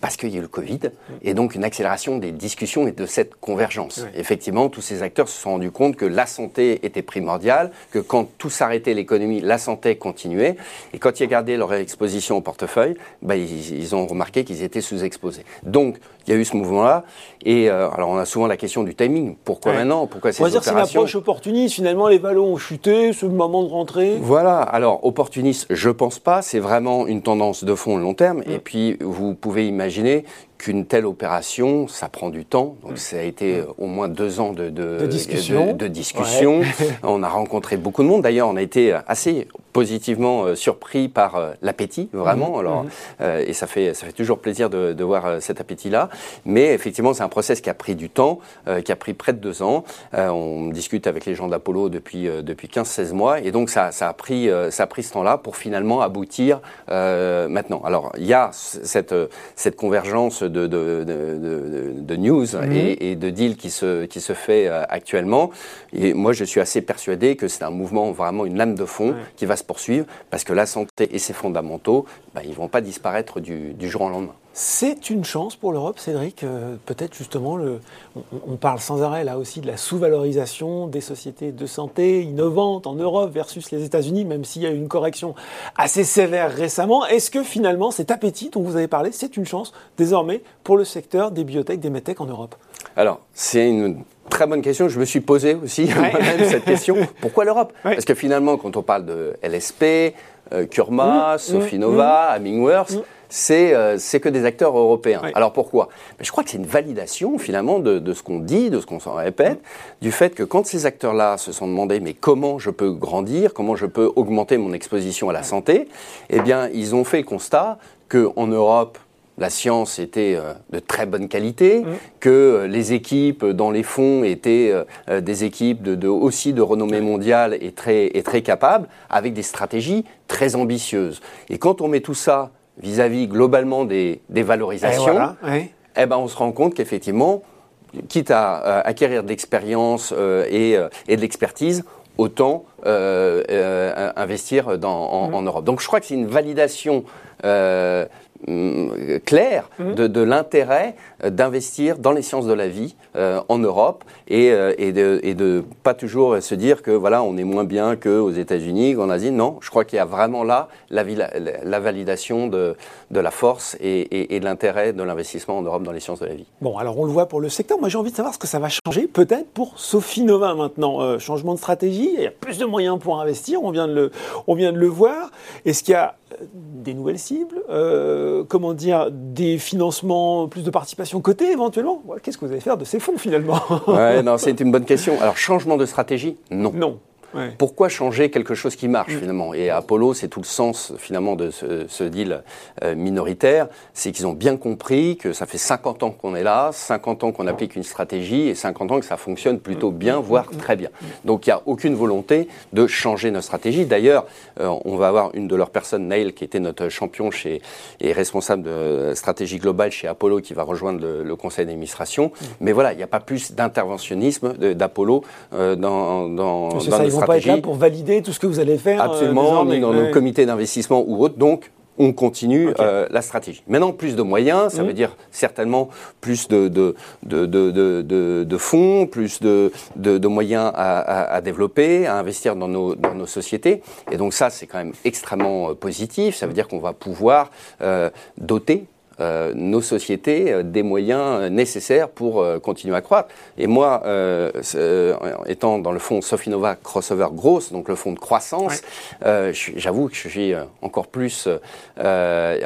parce 0.00 0.16
qu'il 0.16 0.30
y 0.30 0.36
a 0.36 0.38
eu 0.38 0.42
le 0.42 0.48
Covid, 0.48 0.78
et 1.22 1.34
donc 1.34 1.54
une 1.54 1.64
accélération 1.64 2.18
des 2.18 2.30
discussions 2.30 2.86
et 2.86 2.92
de 2.92 3.04
cette 3.04 3.34
convergence. 3.34 4.06
Effectivement, 4.14 4.68
tous 4.68 4.80
ces 4.80 5.02
acteurs 5.02 5.28
se 5.28 5.40
sont 5.40 5.50
rendus 5.50 5.72
compte 5.72 5.96
que 5.96 6.04
la 6.04 6.26
santé 6.26 6.86
était 6.86 7.02
primordiale, 7.02 7.72
que 7.90 7.98
quand 7.98 8.28
tout 8.38 8.50
s'arrêtait, 8.50 8.94
l'économie, 8.94 9.40
la 9.40 9.58
santé 9.58 9.96
continuait, 9.96 10.56
et 10.92 10.98
quand 10.98 11.18
ils 11.18 11.24
regardaient 11.24 11.56
leur 11.56 11.74
exposition 11.74 12.36
au 12.36 12.40
portefeuille, 12.40 12.94
bah, 13.22 13.34
ils, 13.36 13.94
ont 13.94 14.06
remarqué 14.06 14.44
qu'ils 14.44 14.62
étaient 14.62 14.80
sous-exposés. 14.80 15.44
Donc, 15.64 15.96
il 16.26 16.34
y 16.34 16.36
a 16.36 16.36
eu 16.36 16.44
ce 16.44 16.56
mouvement-là, 16.56 17.04
et 17.44 17.70
euh, 17.70 17.88
alors 17.90 18.10
on 18.10 18.18
a 18.18 18.26
souvent 18.26 18.46
la 18.46 18.58
question 18.58 18.84
du 18.84 18.94
timing. 18.94 19.34
Pourquoi 19.44 19.72
maintenant? 19.72 20.06
Pourquoi 20.06 20.30
ces 20.30 20.42
On 20.42 20.44
va 20.44 20.50
dire 20.50 20.62
c'est 20.62 20.72
une 20.72 20.78
approche 20.78 21.14
opportuniste, 21.14 21.74
finalement 21.74 22.06
les 22.06 22.18
ballons 22.18 22.52
ont 22.52 22.58
chuté, 22.58 23.12
ce 23.14 23.24
moment 23.24 23.64
de 23.64 23.70
rentrée. 23.70 24.18
Voilà, 24.20 24.60
alors 24.60 25.04
opportuniste, 25.06 25.66
je 25.70 25.88
pense 25.88 26.18
pas, 26.18 26.42
c'est 26.42 26.58
vraiment 26.58 27.06
une 27.06 27.22
tendance 27.22 27.64
de 27.64 27.74
fond 27.74 27.96
long 27.96 28.12
terme, 28.12 28.42
et 28.46 28.58
puis 28.58 28.98
vous 29.00 29.34
pouvez 29.34 29.66
imaginer 29.66 29.87
Imaginez 29.88 30.24
qu'une 30.58 30.86
telle 30.86 31.06
opération, 31.06 31.88
ça 31.88 32.08
prend 32.08 32.30
du 32.30 32.44
temps. 32.44 32.76
Donc 32.82 32.92
mm. 32.92 32.96
ça 32.96 33.18
a 33.18 33.22
été 33.22 33.58
mm. 33.58 33.66
au 33.78 33.86
moins 33.86 34.08
deux 34.08 34.40
ans 34.40 34.52
de, 34.52 34.68
de, 34.68 35.06
discussion. 35.06 35.72
De, 35.72 35.86
discussion. 35.86 36.62
on 37.02 37.22
a 37.22 37.28
rencontré 37.28 37.76
beaucoup 37.76 38.02
de 38.02 38.08
monde. 38.08 38.22
D'ailleurs, 38.22 38.48
on 38.48 38.56
a 38.56 38.62
été 38.62 38.92
assez 39.06 39.46
positivement 39.72 40.44
euh, 40.44 40.54
surpris 40.56 41.08
par 41.08 41.36
euh, 41.36 41.52
l'appétit, 41.62 42.08
vraiment. 42.12 42.56
Mm. 42.56 42.60
Alors, 42.60 42.86
euh, 43.20 43.44
et 43.46 43.52
ça 43.52 43.68
fait, 43.68 43.94
ça 43.94 44.06
fait 44.06 44.12
toujours 44.12 44.40
plaisir 44.40 44.68
de, 44.70 45.04
voir 45.04 45.40
cet 45.40 45.60
appétit-là. 45.60 46.10
Mais 46.44 46.74
effectivement, 46.74 47.14
c'est 47.14 47.22
un 47.22 47.28
process 47.28 47.60
qui 47.60 47.70
a 47.70 47.74
pris 47.74 47.94
du 47.94 48.10
temps, 48.10 48.40
qui 48.84 48.92
a 48.92 48.96
pris 48.96 49.14
près 49.14 49.32
de 49.32 49.38
deux 49.38 49.62
ans. 49.62 49.84
on 50.12 50.68
discute 50.68 51.06
avec 51.06 51.24
les 51.24 51.34
gens 51.34 51.48
d'Apollo 51.48 51.88
depuis, 51.88 52.28
depuis 52.42 52.68
15-16 52.68 53.14
mois. 53.14 53.40
Et 53.40 53.52
donc, 53.52 53.70
ça, 53.70 53.90
ça, 53.90 54.08
a 54.08 54.12
pris, 54.12 54.50
ça 54.70 54.82
a 54.82 54.86
pris 54.86 55.02
ce 55.04 55.12
temps-là 55.14 55.38
pour 55.38 55.56
finalement 55.56 56.02
aboutir 56.02 56.60
maintenant. 56.88 57.80
Alors, 57.84 58.12
il 58.18 58.26
y 58.26 58.34
a 58.34 58.50
cette, 58.52 59.14
cette 59.56 59.76
convergence 59.76 60.42
de, 60.48 60.66
de, 60.66 62.16
news 62.16 62.46
mhm. 62.54 62.72
et, 62.72 63.14
de 63.16 63.30
deals 63.30 63.56
qui 63.56 63.70
se, 63.70 64.04
qui 64.06 64.20
se 64.20 64.32
fait 64.32 64.68
euh, 64.68 64.82
actuellement. 64.88 65.50
Et 65.92 66.14
moi, 66.14 66.32
je 66.32 66.44
suis 66.44 66.60
assez 66.60 66.82
persuadé 66.82 67.36
que 67.36 67.48
c'est 67.48 67.62
un 67.64 67.70
mouvement, 67.70 68.10
vraiment 68.12 68.44
une 68.44 68.56
lame 68.56 68.74
de 68.74 68.84
fond 68.84 69.14
qui 69.36 69.46
va 69.46 69.56
se 69.56 69.64
poursuivre 69.64 70.06
parce 70.30 70.44
que 70.44 70.52
la 70.52 70.66
santé 70.66 71.14
et 71.14 71.18
ses 71.18 71.32
fondamentaux, 71.32 72.06
bah, 72.34 72.40
ils 72.44 72.50
ne 72.50 72.54
vont 72.54 72.68
pas 72.68 72.80
disparaître 72.80 73.40
du, 73.40 73.74
du 73.74 73.88
jour 73.88 74.02
au 74.02 74.08
lendemain. 74.08 74.34
C'est 74.60 75.08
une 75.08 75.24
chance 75.24 75.54
pour 75.54 75.70
l'Europe, 75.70 76.00
Cédric. 76.00 76.42
Euh, 76.42 76.74
peut-être 76.84 77.14
justement, 77.14 77.56
le, 77.56 77.78
on, 78.44 78.56
parle 78.56 78.80
sans 78.80 79.04
arrêt 79.04 79.22
là 79.22 79.38
aussi 79.38 79.60
de 79.60 79.68
la 79.68 79.76
sous-valorisation 79.76 80.88
des 80.88 81.00
sociétés 81.00 81.52
de 81.52 81.64
santé 81.64 82.22
innovantes 82.22 82.88
en 82.88 82.96
Europe 82.96 83.30
versus 83.32 83.70
les 83.70 83.84
États-Unis, 83.84 84.24
même 84.24 84.44
s'il 84.44 84.62
y 84.62 84.66
a 84.66 84.70
eu 84.70 84.76
une 84.76 84.88
correction 84.88 85.36
assez 85.76 86.02
sévère 86.02 86.52
récemment. 86.52 87.06
Est-ce 87.06 87.30
que 87.30 87.44
finalement 87.44 87.92
cet 87.92 88.10
appétit 88.10 88.50
dont 88.50 88.62
vous 88.62 88.74
avez 88.74 88.88
parlé, 88.88 89.12
c'est 89.12 89.36
une 89.36 89.46
chance 89.46 89.72
désormais 89.96 90.42
pour 90.64 90.76
le 90.76 90.84
secteur 90.84 91.30
des 91.30 91.44
biotech, 91.44 91.78
des 91.78 91.90
medtech 91.90 92.20
en 92.20 92.26
Europe? 92.26 92.56
Alors, 92.96 93.20
c'est 93.34 93.68
une 93.68 94.02
très 94.28 94.48
bonne 94.48 94.62
question. 94.62 94.88
Je 94.88 94.98
me 94.98 95.04
suis 95.04 95.20
posé 95.20 95.54
aussi 95.54 95.84
moi-même 95.96 96.44
cette 96.44 96.64
question. 96.64 96.96
Pourquoi 97.20 97.44
l'Europe? 97.44 97.72
Parce 97.84 98.04
que 98.04 98.14
finalement, 98.14 98.56
quand 98.56 98.76
on 98.76 98.82
parle 98.82 99.06
de 99.06 99.36
LSP, 99.40 100.14
euh, 100.52 100.66
Kurma, 100.66 101.36
mmh, 101.36 101.38
Sofinova, 101.38 102.40
mmh, 102.40 102.46
euh, 102.46 103.02
c'est 103.28 104.20
que 104.20 104.28
des 104.28 104.44
acteurs 104.44 104.76
européens. 104.76 105.22
Alors 105.34 105.52
pourquoi? 105.52 105.88
Je 106.20 106.30
crois 106.30 106.44
que 106.44 106.50
c'est 106.50 106.56
une 106.56 106.66
validation 106.66 107.38
finalement 107.38 107.78
de, 107.78 108.12
ce 108.12 108.22
qu'on 108.22 108.38
dit, 108.38 108.70
de 108.70 108.80
ce 108.80 108.86
qu'on 108.86 109.00
s'en 109.00 109.14
répète, 109.14 109.60
du 110.00 110.12
fait 110.12 110.34
que 110.34 110.42
quand 110.42 110.66
ces 110.66 110.86
acteurs-là 110.86 111.38
se 111.38 111.52
sont 111.52 111.66
demandé 111.66 112.00
mais 112.00 112.14
comment 112.14 112.58
je 112.58 112.70
peux 112.70 112.90
grandir, 112.90 113.54
comment 113.54 113.76
je 113.76 113.86
peux 113.86 114.10
augmenter 114.16 114.56
mon 114.56 114.72
exposition 114.72 115.30
à 115.30 115.32
la 115.32 115.42
santé, 115.42 115.88
eh 116.30 116.40
bien 116.40 116.68
ils 116.72 116.94
ont 116.94 117.04
fait 117.04 117.18
le 117.18 117.24
constat 117.24 117.78
qu'en 118.08 118.46
Europe, 118.46 118.98
la 119.36 119.50
science 119.50 120.00
était 120.00 120.34
euh, 120.36 120.52
de 120.70 120.80
très 120.80 121.06
bonne 121.06 121.28
qualité, 121.28 121.84
que 122.18 122.28
euh, 122.28 122.66
les 122.66 122.92
équipes 122.92 123.44
dans 123.44 123.70
les 123.70 123.84
fonds 123.84 124.24
étaient 124.24 124.74
des 125.08 125.44
équipes 125.44 125.82
de, 125.82 126.08
aussi 126.08 126.52
de 126.52 126.62
renommée 126.62 127.00
mondiale 127.00 127.56
et 127.60 127.70
très, 127.70 128.06
et 128.06 128.22
très 128.22 128.42
capables, 128.42 128.88
avec 129.08 129.34
des 129.34 129.42
stratégies 129.42 130.04
très 130.26 130.56
ambitieuses. 130.56 131.20
Et 131.50 131.58
quand 131.58 131.80
on 131.80 131.88
met 131.88 132.00
tout 132.00 132.14
ça 132.14 132.50
vis-à-vis 132.80 133.26
globalement 133.26 133.84
des, 133.84 134.20
valorisations, 134.30 135.36
eh 135.96 136.06
ben 136.06 136.16
on 136.16 136.28
se 136.28 136.36
rend 136.36 136.52
compte 136.52 136.74
qu'effectivement, 136.74 137.42
quitte 138.08 138.30
à 138.30 138.80
acquérir 138.80 139.22
de 139.22 139.28
l'expérience 139.28 140.12
euh, 140.16 140.44
euh, 140.50 140.88
et, 141.06 141.16
de 141.16 141.20
l'expertise, 141.20 141.84
autant 142.16 142.64
euh, 142.86 144.12
investir 144.16 144.78
dans, 144.78 145.08
en, 145.10 145.42
mmh. 145.42 145.46
Europe. 145.46 145.64
Donc 145.64 145.80
je 145.80 145.86
crois 145.86 146.00
que 146.00 146.06
c'est 146.06 146.14
une 146.14 146.26
validation 146.26 147.04
clair 149.24 149.68
mhm. 149.78 149.94
de, 149.94 150.20
l'intérêt 150.20 150.94
euh, 151.24 151.30
d'investir 151.30 151.98
dans 151.98 152.12
les 152.12 152.22
sciences 152.22 152.46
de 152.46 152.52
la 152.52 152.68
vie 152.68 152.94
euh, 153.16 153.40
en 153.48 153.58
Europe 153.58 154.04
et, 154.28 154.52
euh, 154.52 154.74
et, 154.78 154.92
de, 154.92 155.20
et, 155.22 155.34
de, 155.34 155.64
pas 155.82 155.94
toujours 155.94 156.40
se 156.40 156.54
dire 156.54 156.82
que 156.82 156.90
voilà 156.90 157.22
on 157.22 157.36
est 157.36 157.44
moins 157.44 157.64
bien 157.64 157.96
qu'aux 157.96 158.30
États-Unis, 158.30 158.94
qu'en 158.94 159.10
Asie. 159.10 159.30
Non, 159.30 159.58
je 159.60 159.70
crois 159.70 159.84
qu'il 159.84 159.96
y 159.96 160.00
a 160.00 160.04
vraiment 160.04 160.44
là 160.44 160.68
la, 160.90 161.04
la, 161.64 161.80
validation 161.80 162.46
de, 162.46 162.76
de, 163.10 163.20
la 163.20 163.30
force 163.30 163.76
et, 163.80 164.34
et 164.34 164.40
de 164.40 164.44
l'intérêt 164.44 164.92
de 164.92 165.02
l'investissement 165.02 165.58
en 165.58 165.62
Europe 165.62 165.82
dans 165.82 165.92
les 165.92 166.00
sciences 166.00 166.20
de 166.20 166.26
la 166.26 166.34
vie. 166.34 166.46
Bon, 166.60 166.76
alors 166.78 166.98
on 166.98 167.04
le 167.04 167.12
voit 167.12 167.26
pour 167.26 167.40
le 167.40 167.48
secteur. 167.48 167.78
Moi 167.78 167.88
j'ai 167.88 167.98
envie 167.98 168.10
de 168.10 168.16
savoir 168.16 168.34
ce 168.34 168.38
que 168.38 168.46
ça 168.46 168.58
va 168.58 168.68
changer 168.68 169.06
peut-être 169.06 169.48
pour 169.48 169.78
Sophie 169.78 170.22
Nova 170.22 170.54
maintenant. 170.54 171.18
changement 171.18 171.54
de 171.54 171.58
stratégie, 171.58 172.10
il 172.14 172.22
y 172.22 172.26
a 172.26 172.30
plus 172.30 172.58
de 172.58 172.64
moyens 172.64 172.98
pour 172.98 173.20
investir, 173.20 173.62
on 173.62 173.70
vient 173.70 173.88
de 173.88 173.94
le, 173.94 174.10
on 174.46 174.54
vient 174.54 174.72
de 174.72 174.78
le 174.78 174.88
voir. 174.88 175.30
Est-ce 175.64 175.82
qu'il 175.82 175.92
y 175.92 175.96
a 175.96 176.14
des 176.52 176.94
nouvelles 176.94 177.18
cibles, 177.18 177.62
euh, 177.70 178.44
comment 178.48 178.74
dire, 178.74 179.10
des 179.10 179.58
financements, 179.58 180.48
plus 180.48 180.62
de 180.62 180.70
participation 180.70 181.20
cotée 181.20 181.50
éventuellement. 181.50 182.02
Qu'est-ce 182.22 182.38
que 182.38 182.44
vous 182.44 182.52
allez 182.52 182.60
faire 182.60 182.76
de 182.76 182.84
ces 182.84 183.00
fonds 183.00 183.18
finalement? 183.18 183.60
Ouais, 183.86 184.22
non, 184.22 184.38
c'est 184.38 184.60
une 184.60 184.70
bonne 184.70 184.84
question. 184.84 185.14
Alors 185.20 185.36
changement 185.36 185.76
de 185.76 185.86
stratégie, 185.86 186.36
non. 186.50 186.72
Non. 186.72 186.98
Pourquoi 187.58 187.88
changer 187.88 188.30
quelque 188.30 188.54
chose 188.54 188.76
qui 188.76 188.88
marche 188.88 189.14
mm. 189.14 189.18
finalement? 189.18 189.54
Et 189.54 189.70
Apollo, 189.70 190.14
c'est 190.14 190.28
tout 190.28 190.40
le 190.40 190.46
sens 190.46 190.92
finalement 190.98 191.36
de 191.36 191.50
ce, 191.50 192.04
deal 192.04 192.42
euh, 192.82 192.94
minoritaire, 192.94 193.68
c'est 193.92 194.12
qu'ils 194.12 194.26
ont 194.26 194.32
bien 194.32 194.56
compris 194.56 195.16
que 195.16 195.32
ça 195.32 195.46
fait 195.46 195.58
50 195.58 196.02
ans 196.02 196.10
qu'on 196.10 196.34
est 196.34 196.42
là, 196.42 196.70
50 196.72 197.24
ans 197.24 197.32
qu'on 197.32 197.46
applique 197.46 197.76
une 197.76 197.82
stratégie 197.82 198.48
et 198.48 198.54
50 198.54 198.92
ans 198.92 199.00
que 199.00 199.06
ça 199.06 199.16
fonctionne 199.16 199.58
plutôt 199.58 199.90
bien, 199.90 200.20
mm. 200.20 200.22
voire 200.22 200.46
très 200.58 200.76
bien. 200.76 200.88
Donc 201.24 201.46
il 201.46 201.50
n'y 201.50 201.54
a 201.54 201.62
aucune 201.66 201.94
volonté 201.94 202.48
de 202.72 202.86
changer 202.86 203.30
notre 203.30 203.44
stratégie. 203.44 203.84
D'ailleurs, 203.84 204.26
euh, 204.60 204.74
on 204.84 204.96
va 204.96 205.08
avoir 205.08 205.34
une 205.34 205.48
de 205.48 205.56
leurs 205.56 205.70
personnes, 205.70 206.08
Neil, 206.08 206.32
qui 206.32 206.44
était 206.44 206.60
notre 206.60 206.88
champion 206.88 207.30
chez, 207.30 207.60
et 208.00 208.12
responsable 208.12 208.62
de 208.62 209.12
stratégie 209.14 209.58
globale 209.58 209.90
chez 209.90 210.08
Apollo, 210.08 210.40
qui 210.40 210.54
va 210.54 210.62
rejoindre 210.62 211.00
le, 211.00 211.36
conseil 211.36 211.66
d'administration. 211.66 212.26
Mm. 212.26 212.44
Mais 212.60 212.72
voilà, 212.72 212.92
il 212.92 212.96
n'y 212.96 213.02
a 213.02 213.08
pas 213.08 213.20
plus 213.20 213.52
d'interventionnisme 213.52 214.54
d'Apollo 214.54 215.24
euh, 215.52 215.76
dans, 215.76 216.28
dans, 216.28 216.68
dans 216.68 217.17
vont 217.20 217.26
pas 217.26 217.38
être 217.38 217.46
là 217.46 217.58
pour 217.58 217.74
valider 217.74 218.22
tout 218.22 218.32
ce 218.32 218.40
que 218.40 218.46
vous 218.46 218.60
allez 218.60 218.78
faire. 218.78 219.00
Euh, 219.00 219.06
Absolument, 219.06 219.66
euh, 219.66 219.80
dans 219.80 219.92
nos 219.92 220.10
comités 220.10 220.46
d'investissement 220.46 221.04
ou 221.06 221.22
autres. 221.22 221.36
Donc, 221.36 221.70
on 221.98 222.12
continue 222.12 222.72
euh, 222.78 223.06
la 223.10 223.22
stratégie. 223.22 223.62
Maintenant, 223.66 223.92
plus 223.92 224.16
de 224.16 224.22
moyens, 224.22 224.72
ça 224.72 224.82
mmh. 224.82 224.86
veut 224.86 224.92
dire 224.92 225.16
certainement 225.30 225.88
plus 226.20 226.48
de, 226.48 226.68
de, 226.68 226.94
de, 227.24 228.44
de 228.44 228.56
fonds, 228.56 229.06
plus 229.06 229.40
de, 229.40 229.70
moyens 230.28 230.70
à, 230.74 231.34
à, 231.34 231.40
développer, 231.40 232.06
à 232.06 232.16
investir 232.16 232.56
dans 232.56 232.68
nos, 232.68 232.94
dans 232.94 233.14
nos 233.14 233.26
sociétés. 233.26 233.82
Et 234.10 234.16
donc 234.16 234.32
ça, 234.32 234.50
c'est 234.50 234.66
quand 234.66 234.78
même 234.78 234.92
extrêmement 235.04 235.74
positif. 235.74 236.36
Ça 236.36 236.46
veut 236.46 236.52
dire 236.52 236.68
qu'on 236.68 236.78
va 236.78 236.92
pouvoir 236.92 237.50
euh, 237.82 238.10
doter 238.38 238.84
euh, 239.20 239.52
nos 239.54 239.80
sociétés 239.80 240.52
euh, 240.52 240.62
des 240.62 240.82
moyens 240.82 241.40
euh, 241.42 241.48
nécessaires 241.48 242.08
pour 242.08 242.44
continuer 242.62 242.94
à 242.94 243.00
croître. 243.00 243.28
Et 243.56 243.66
moi, 243.66 244.02
étant 245.46 245.78
dans 245.78 245.92
le 245.92 245.98
fonds 245.98 246.20
Sofinova 246.20 246.76
Crossover 246.76 247.28
Growth, 247.32 247.72
donc 247.72 247.88
le 247.88 247.94
fonds 247.94 248.12
de 248.12 248.18
croissance, 248.18 248.82
j'avoue 249.52 250.08
que 250.08 250.14
j'ai 250.14 250.58
encore 250.82 251.06
plus, 251.08 251.48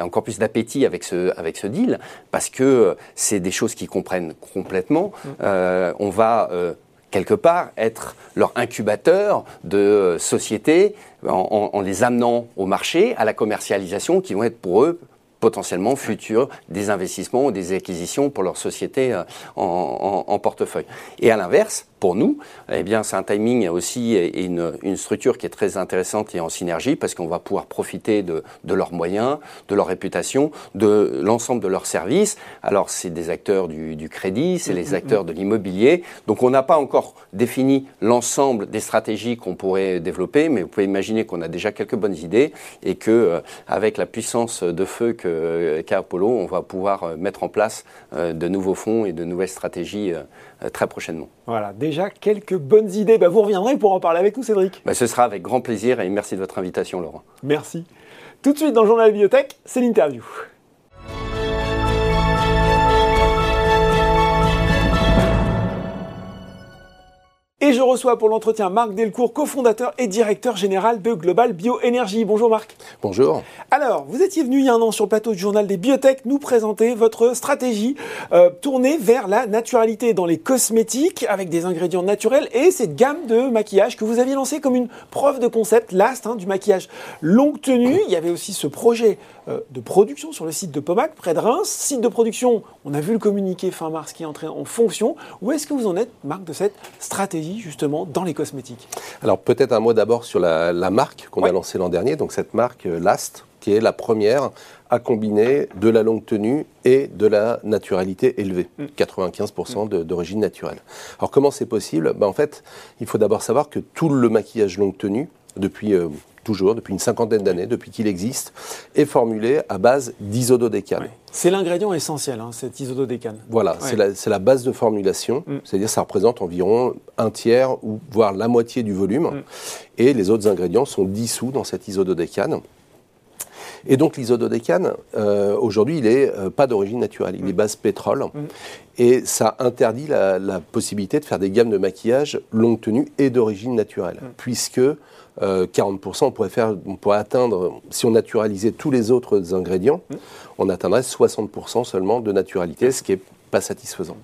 encore 0.01 0.23
plus 0.23 0.39
d'appétit 0.39 0.85
avec 0.85 1.03
ce, 1.03 1.37
avec 1.37 1.57
ce 1.57 1.67
deal 1.67 1.99
parce 2.31 2.49
que 2.49 2.95
c'est 3.15 3.39
des 3.39 3.51
choses 3.51 3.75
qu'ils 3.75 3.89
comprennent 3.89 4.33
complètement. 4.53 5.11
Mm. 5.25 5.45
on 5.99 6.09
va 6.09 6.49
quelque 7.11 7.35
part 7.35 7.69
être 7.77 8.15
leur 8.35 8.51
incubateur 8.55 9.45
de 9.63 10.17
sociétés 10.19 10.95
en, 11.27 11.81
les 11.81 12.03
amenant 12.03 12.47
au 12.57 12.65
marché, 12.65 13.15
à 13.17 13.25
la 13.25 13.33
commercialisation, 13.33 14.21
qui 14.21 14.33
vont 14.33 14.43
être 14.43 14.59
pour 14.59 14.83
eux 14.83 14.99
potentiellement 15.43 15.97
futurs 15.97 16.47
des 16.69 16.89
investissements 16.89 17.43
ou 17.47 17.51
des 17.51 17.73
acquisitions 17.73 18.29
pour 18.29 18.43
leur 18.43 18.55
société 18.55 19.13
en 19.57 20.39
portefeuille. 20.39 20.85
Et 21.19 21.31
à 21.31 21.35
l'inverse, 21.35 21.85
pour 22.03 22.15
nous, 22.15 22.37
eh 22.69 22.83
bien, 22.83 23.01
c'est 23.01 23.15
un 23.15 23.23
timing 23.23 23.69
aussi 23.69 24.15
et 24.15 24.43
une, 24.43 24.73
une, 24.81 24.97
structure 24.97 25.37
qui 25.37 25.45
est 25.45 25.49
très 25.49 25.77
intéressante 25.77 26.35
et 26.35 26.41
en 26.41 26.49
synergie 26.49 26.97
parce 26.97 27.15
qu'on 27.15 27.27
va 27.27 27.39
pouvoir 27.39 27.65
profiter 27.65 28.23
de, 28.23 28.43
de, 28.65 28.73
leurs 28.73 28.91
moyens, 28.91 29.37
de 29.69 29.75
leur 29.75 29.87
réputation, 29.87 30.51
de 30.75 31.21
l'ensemble 31.23 31.63
de 31.63 31.69
leurs 31.69 31.85
services. 31.85 32.35
Alors, 32.61 32.89
c'est 32.89 33.09
des 33.09 33.29
acteurs 33.29 33.69
du, 33.69 33.95
du 33.95 34.09
crédit, 34.09 34.59
c'est 34.59 34.73
les 34.73 34.87
mm-hmm. 34.87 34.95
acteurs 34.95 35.23
de 35.23 35.31
l'immobilier. 35.31 36.03
Donc, 36.27 36.43
on 36.43 36.49
n'a 36.49 36.61
pas 36.61 36.75
encore 36.75 37.13
défini 37.31 37.87
l'ensemble 38.01 38.69
des 38.69 38.81
stratégies 38.81 39.37
qu'on 39.37 39.55
pourrait 39.55 40.01
développer, 40.01 40.49
mais 40.49 40.63
vous 40.63 40.67
pouvez 40.67 40.83
imaginer 40.83 41.25
qu'on 41.25 41.41
a 41.41 41.47
déjà 41.47 41.71
quelques 41.71 41.95
bonnes 41.95 42.17
idées 42.17 42.51
et 42.83 42.95
que, 42.95 43.11
euh, 43.11 43.39
avec 43.65 43.95
la 43.95 44.07
puissance 44.07 44.61
de 44.61 44.83
feu 44.83 45.13
qu'a 45.13 45.99
Apollo, 45.99 46.27
on 46.27 46.47
va 46.47 46.63
pouvoir 46.63 47.03
euh, 47.03 47.15
mettre 47.15 47.43
en 47.43 47.47
place 47.47 47.85
euh, 48.11 48.33
de 48.33 48.49
nouveaux 48.49 48.75
fonds 48.75 49.05
et 49.05 49.13
de 49.13 49.23
nouvelles 49.23 49.47
stratégies 49.47 50.11
très 50.69 50.87
prochainement. 50.87 51.29
Voilà, 51.47 51.73
déjà 51.73 52.09
quelques 52.09 52.55
bonnes 52.57 52.91
idées. 52.91 53.17
Bah, 53.17 53.29
vous 53.29 53.41
reviendrez 53.41 53.77
pour 53.77 53.93
en 53.93 53.99
parler 53.99 54.19
avec 54.19 54.37
nous, 54.37 54.43
Cédric. 54.43 54.81
Bah, 54.85 54.93
ce 54.93 55.07
sera 55.07 55.23
avec 55.23 55.41
grand 55.41 55.61
plaisir 55.61 55.99
et 55.99 56.09
merci 56.09 56.35
de 56.35 56.39
votre 56.39 56.59
invitation, 56.59 57.01
Laurent. 57.01 57.23
Merci. 57.43 57.85
Tout 58.41 58.53
de 58.53 58.57
suite 58.57 58.73
dans 58.73 58.81
le 58.81 58.87
journal 58.87 59.11
Bibliothèque, 59.11 59.57
c'est 59.65 59.81
l'interview. 59.81 60.23
Et 67.65 67.71
je 67.71 67.81
reçois 67.81 68.17
pour 68.17 68.27
l'entretien 68.27 68.69
Marc 68.69 68.93
Delcourt, 68.93 69.31
cofondateur 69.31 69.93
et 69.97 70.07
directeur 70.07 70.57
général 70.57 71.01
de 71.01 71.13
Global 71.13 71.53
Bioénergie. 71.53 72.25
Bonjour 72.25 72.49
Marc. 72.49 72.75
Bonjour. 73.01 73.41
Alors, 73.71 74.03
vous 74.09 74.21
étiez 74.21 74.43
venu 74.43 74.59
il 74.59 74.65
y 74.65 74.69
a 74.69 74.73
un 74.73 74.81
an 74.81 74.91
sur 74.91 75.05
le 75.05 75.09
plateau 75.09 75.31
du 75.31 75.37
journal 75.37 75.65
des 75.65 75.77
biotech 75.77 76.25
nous 76.25 76.39
présenter 76.39 76.93
votre 76.93 77.33
stratégie 77.33 77.95
euh, 78.33 78.49
tournée 78.49 78.97
vers 78.97 79.29
la 79.29 79.47
naturalité 79.47 80.13
dans 80.13 80.25
les 80.25 80.37
cosmétiques 80.37 81.25
avec 81.29 81.47
des 81.47 81.63
ingrédients 81.63 82.03
naturels 82.03 82.49
et 82.51 82.69
cette 82.69 82.97
gamme 82.97 83.27
de 83.27 83.47
maquillage 83.47 83.95
que 83.95 84.03
vous 84.03 84.19
aviez 84.19 84.33
lancé 84.33 84.59
comme 84.59 84.75
une 84.75 84.89
preuve 85.09 85.39
de 85.39 85.47
concept, 85.47 85.93
last, 85.93 86.27
hein, 86.27 86.35
du 86.35 86.47
maquillage 86.47 86.89
longue 87.21 87.61
tenue. 87.61 87.97
Il 88.07 88.11
y 88.11 88.17
avait 88.17 88.29
aussi 88.29 88.51
ce 88.51 88.67
projet 88.67 89.17
euh, 89.47 89.61
de 89.71 89.79
production 89.79 90.33
sur 90.33 90.43
le 90.43 90.51
site 90.51 90.71
de 90.71 90.81
Pomac, 90.81 91.15
près 91.15 91.33
de 91.33 91.39
Reims. 91.39 91.69
Site 91.69 92.01
de 92.01 92.09
production, 92.09 92.61
on 92.83 92.93
a 92.93 92.99
vu 92.99 93.13
le 93.13 93.19
communiqué 93.19 93.71
fin 93.71 93.89
mars 93.89 94.11
qui 94.11 94.23
est 94.23 94.25
entré 94.25 94.47
en 94.47 94.65
fonction. 94.65 95.15
Où 95.41 95.53
est-ce 95.53 95.65
que 95.65 95.73
vous 95.73 95.87
en 95.87 95.95
êtes, 95.95 96.11
Marc, 96.25 96.43
de 96.43 96.51
cette 96.51 96.75
stratégie 96.99 97.52
justement 97.59 98.05
dans 98.05 98.23
les 98.23 98.33
cosmétiques. 98.33 98.87
Alors 99.21 99.39
peut-être 99.39 99.71
un 99.71 99.79
mot 99.79 99.93
d'abord 99.93 100.25
sur 100.25 100.39
la, 100.39 100.73
marque 100.89 101.27
qu'on 101.29 101.43
a 101.43 101.51
lancée 101.51 101.77
l'an 101.77 101.89
dernier, 101.89 102.15
donc 102.15 102.31
cette 102.31 102.53
marque 102.53 102.85
euh, 102.85 102.99
Last, 102.99 103.45
qui 103.59 103.73
est 103.73 103.79
la 103.79 103.93
première 103.93 104.51
à 104.89 104.99
combiner 104.99 105.69
de 105.75 105.89
la 105.89 106.03
longue 106.03 106.25
tenue 106.25 106.65
et 106.85 107.07
de 107.07 107.25
la 107.25 107.59
naturalité 107.63 108.41
élevée, 108.41 108.69
95% 108.97 109.85
mm. 109.85 110.03
d'origine 110.03 110.39
naturelle. 110.39 110.79
Alors 111.19 111.31
comment 111.31 111.49
c'est 111.49 111.65
possible? 111.65 112.13
Ben, 112.13 112.27
En 112.27 112.33
fait, 112.33 112.63
il 112.99 113.07
faut 113.07 113.17
d'abord 113.17 113.41
savoir 113.41 113.69
que 113.69 113.79
tout 113.79 114.09
le 114.09 114.29
maquillage 114.29 114.77
longue 114.77 114.97
tenue, 114.97 115.29
depuis 115.55 115.93
euh, 115.93 116.09
toujours, 116.43 116.75
depuis 116.75 116.93
une 116.93 116.99
cinquantaine 116.99 117.43
d'années, 117.43 117.65
depuis 117.65 117.91
qu'il 117.91 118.07
existe, 118.07 118.53
est 118.95 119.05
formulé 119.05 119.61
à 119.69 119.77
base 119.77 120.13
d'isododécane. 120.19 121.07
C'est 121.31 121.49
l'ingrédient 121.49 121.93
essentiel, 121.93 122.39
hein, 122.39 122.51
cet 122.51 122.79
isododécane. 122.79 123.37
Voilà, 123.49 123.77
c'est 123.79 124.29
la, 124.29 124.39
base 124.39 124.63
de 124.63 124.71
formulation, 124.71 125.43
mm. 125.47 125.57
c'est-à-dire 125.63 125.89
ça 125.89 126.01
représente 126.01 126.41
environ 126.41 126.93
un 127.17 127.31
tiers 127.31 127.83
ou 127.83 127.99
voire 128.11 128.33
la 128.33 128.47
moitié 128.47 128.83
du 128.83 128.93
volume, 128.93 129.23
mm. 129.23 129.43
et 129.97 130.13
les 130.13 130.29
autres 130.29 130.47
ingrédients 130.47 130.85
sont 130.85 131.05
dissous 131.05 131.51
dans 131.51 131.63
cet 131.63 131.87
isododécane. 131.87 132.61
Et 133.85 133.97
donc 133.97 134.15
l'isododécane, 134.15 134.93
euh, 135.17 135.57
aujourd'hui, 135.57 135.97
il 135.97 136.03
n'est 136.03 136.29
euh, 136.29 136.49
pas 136.49 136.67
d'origine 136.67 136.99
naturelle, 136.99 137.35
il 137.37 137.47
est 137.47 137.53
mm. 137.53 137.55
base 137.55 137.75
pétrole. 137.75 138.25
Et 138.97 139.25
ça 139.25 139.55
interdit 139.59 140.07
la, 140.07 140.39
la, 140.39 140.59
possibilité 140.59 141.19
de 141.19 141.25
faire 141.25 141.39
des 141.39 141.49
gammes 141.49 141.69
de 141.69 141.77
maquillage 141.77 142.39
longue 142.51 142.79
tenue 142.79 143.07
et 143.17 143.29
d'origine 143.29 143.75
naturelle, 143.75 144.19
puisque 144.37 144.81
40%, 145.41 145.43
euh, 145.43 146.27
on 146.27 146.31
pourrait, 146.31 146.49
faire, 146.49 146.75
on 146.85 146.95
pourrait 146.95 147.17
atteindre, 147.17 147.81
si 147.89 148.05
on 148.05 148.11
naturalisait 148.11 148.71
tous 148.71 148.91
les 148.91 149.11
autres 149.11 149.53
ingrédients, 149.53 150.01
on 150.57 150.69
atteindrait 150.69 151.01
60% 151.01 151.83
seulement 151.83 152.19
de 152.19 152.31
naturalité, 152.31 152.91
ce 152.91 153.03
qui 153.03 153.13
n'est 153.13 153.21
pas 153.51 153.61
satisfaisant. 153.61 154.17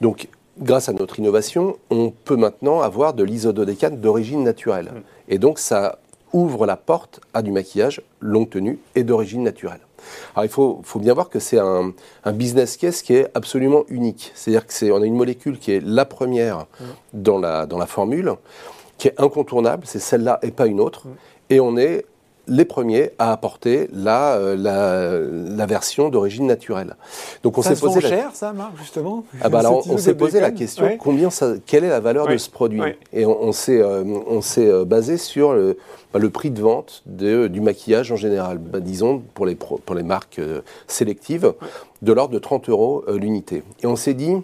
Donc, 0.00 0.28
grâce 0.58 0.88
à 0.88 0.92
notre 0.92 1.18
innovation, 1.18 1.76
on 1.90 2.10
peut 2.10 2.36
maintenant 2.36 2.80
avoir 2.80 3.14
de 3.14 3.22
l'isododécane 3.22 4.00
d'origine 4.00 4.42
naturelle. 4.42 4.92
Et 5.28 5.38
donc, 5.38 5.58
ça 5.58 5.98
ouvre 6.32 6.66
la 6.66 6.76
porte 6.76 7.20
à 7.34 7.42
du 7.42 7.50
maquillage 7.50 8.02
longue 8.20 8.50
tenue 8.50 8.78
et 8.94 9.04
d'origine 9.04 9.42
naturelle. 9.42 9.80
Alors 10.34 10.44
il 10.44 10.50
faut, 10.50 10.80
faut, 10.84 10.98
bien 10.98 11.14
voir 11.14 11.28
que 11.28 11.38
c'est 11.38 11.58
un, 11.58 11.92
business 12.32 12.76
case 12.76 13.02
qui 13.02 13.14
est 13.14 13.28
absolument 13.34 13.84
unique. 13.88 14.32
C'est-à-dire 14.34 14.66
qu'on 14.66 15.02
a 15.02 15.06
une 15.06 15.16
molécule 15.16 15.58
qui 15.58 15.72
est 15.72 15.80
la 15.80 16.04
première 16.04 16.66
dans 17.12 17.38
la, 17.38 17.66
dans 17.66 17.78
la 17.78 17.86
formule 17.86 18.34
qui 18.98 19.08
est 19.08 19.20
incontournable, 19.20 19.84
c'est 19.86 19.98
celle-là 19.98 20.38
et 20.42 20.50
pas 20.50 20.66
une 20.66 20.80
autre. 20.80 21.06
Mm. 21.06 21.10
Et 21.50 21.60
on 21.60 21.76
est 21.76 22.04
les 22.48 22.64
premiers 22.64 23.10
à 23.18 23.32
apporter 23.32 23.88
la, 23.92 24.34
euh, 24.34 24.56
la, 24.56 25.56
la 25.56 25.66
version 25.66 26.08
d'origine 26.08 26.46
naturelle. 26.46 26.96
Donc 27.42 27.58
on 27.58 27.62
s'est 27.62 27.76
posé 27.76 28.00
la... 28.00 28.08
cher, 28.08 28.30
ça, 28.34 28.52
Marc, 28.52 28.76
justement? 28.78 29.24
Ah 29.40 29.48
bah 29.48 29.60
alors, 29.60 29.84
on 29.90 29.98
s'est 29.98 30.14
posé 30.14 30.40
la 30.40 30.50
question 30.50 30.96
combien 30.98 31.30
ça, 31.30 31.54
quelle 31.66 31.84
est 31.84 31.88
la 31.88 32.00
valeur 32.00 32.28
de 32.28 32.36
ce 32.36 32.50
produit? 32.50 32.80
Et 33.12 33.26
on, 33.26 33.52
s'est 33.52 33.80
euh, 33.80 34.04
on 34.04 34.40
s'est 34.40 34.68
euh, 34.68 34.84
basé 34.84 35.16
sur 35.16 35.54
le, 35.54 35.76
bah, 36.12 36.18
le, 36.18 36.30
prix 36.30 36.50
de 36.50 36.60
vente 36.60 37.02
de, 37.06 37.48
du 37.48 37.60
maquillage 37.60 38.12
en 38.12 38.16
général. 38.16 38.58
Bah, 38.58 38.80
disons 38.80 39.22
pour 39.34 39.46
les 39.46 39.56
pour 39.56 39.94
les 39.94 40.02
marques 40.02 40.40
sélectives 40.86 41.52
de 42.02 42.12
l'ordre 42.12 42.34
de 42.34 42.38
30 42.38 42.68
euros 42.68 43.04
l'unité. 43.08 43.62
Et 43.82 43.86
on 43.86 43.96
s'est 43.96 44.14
dit 44.14 44.34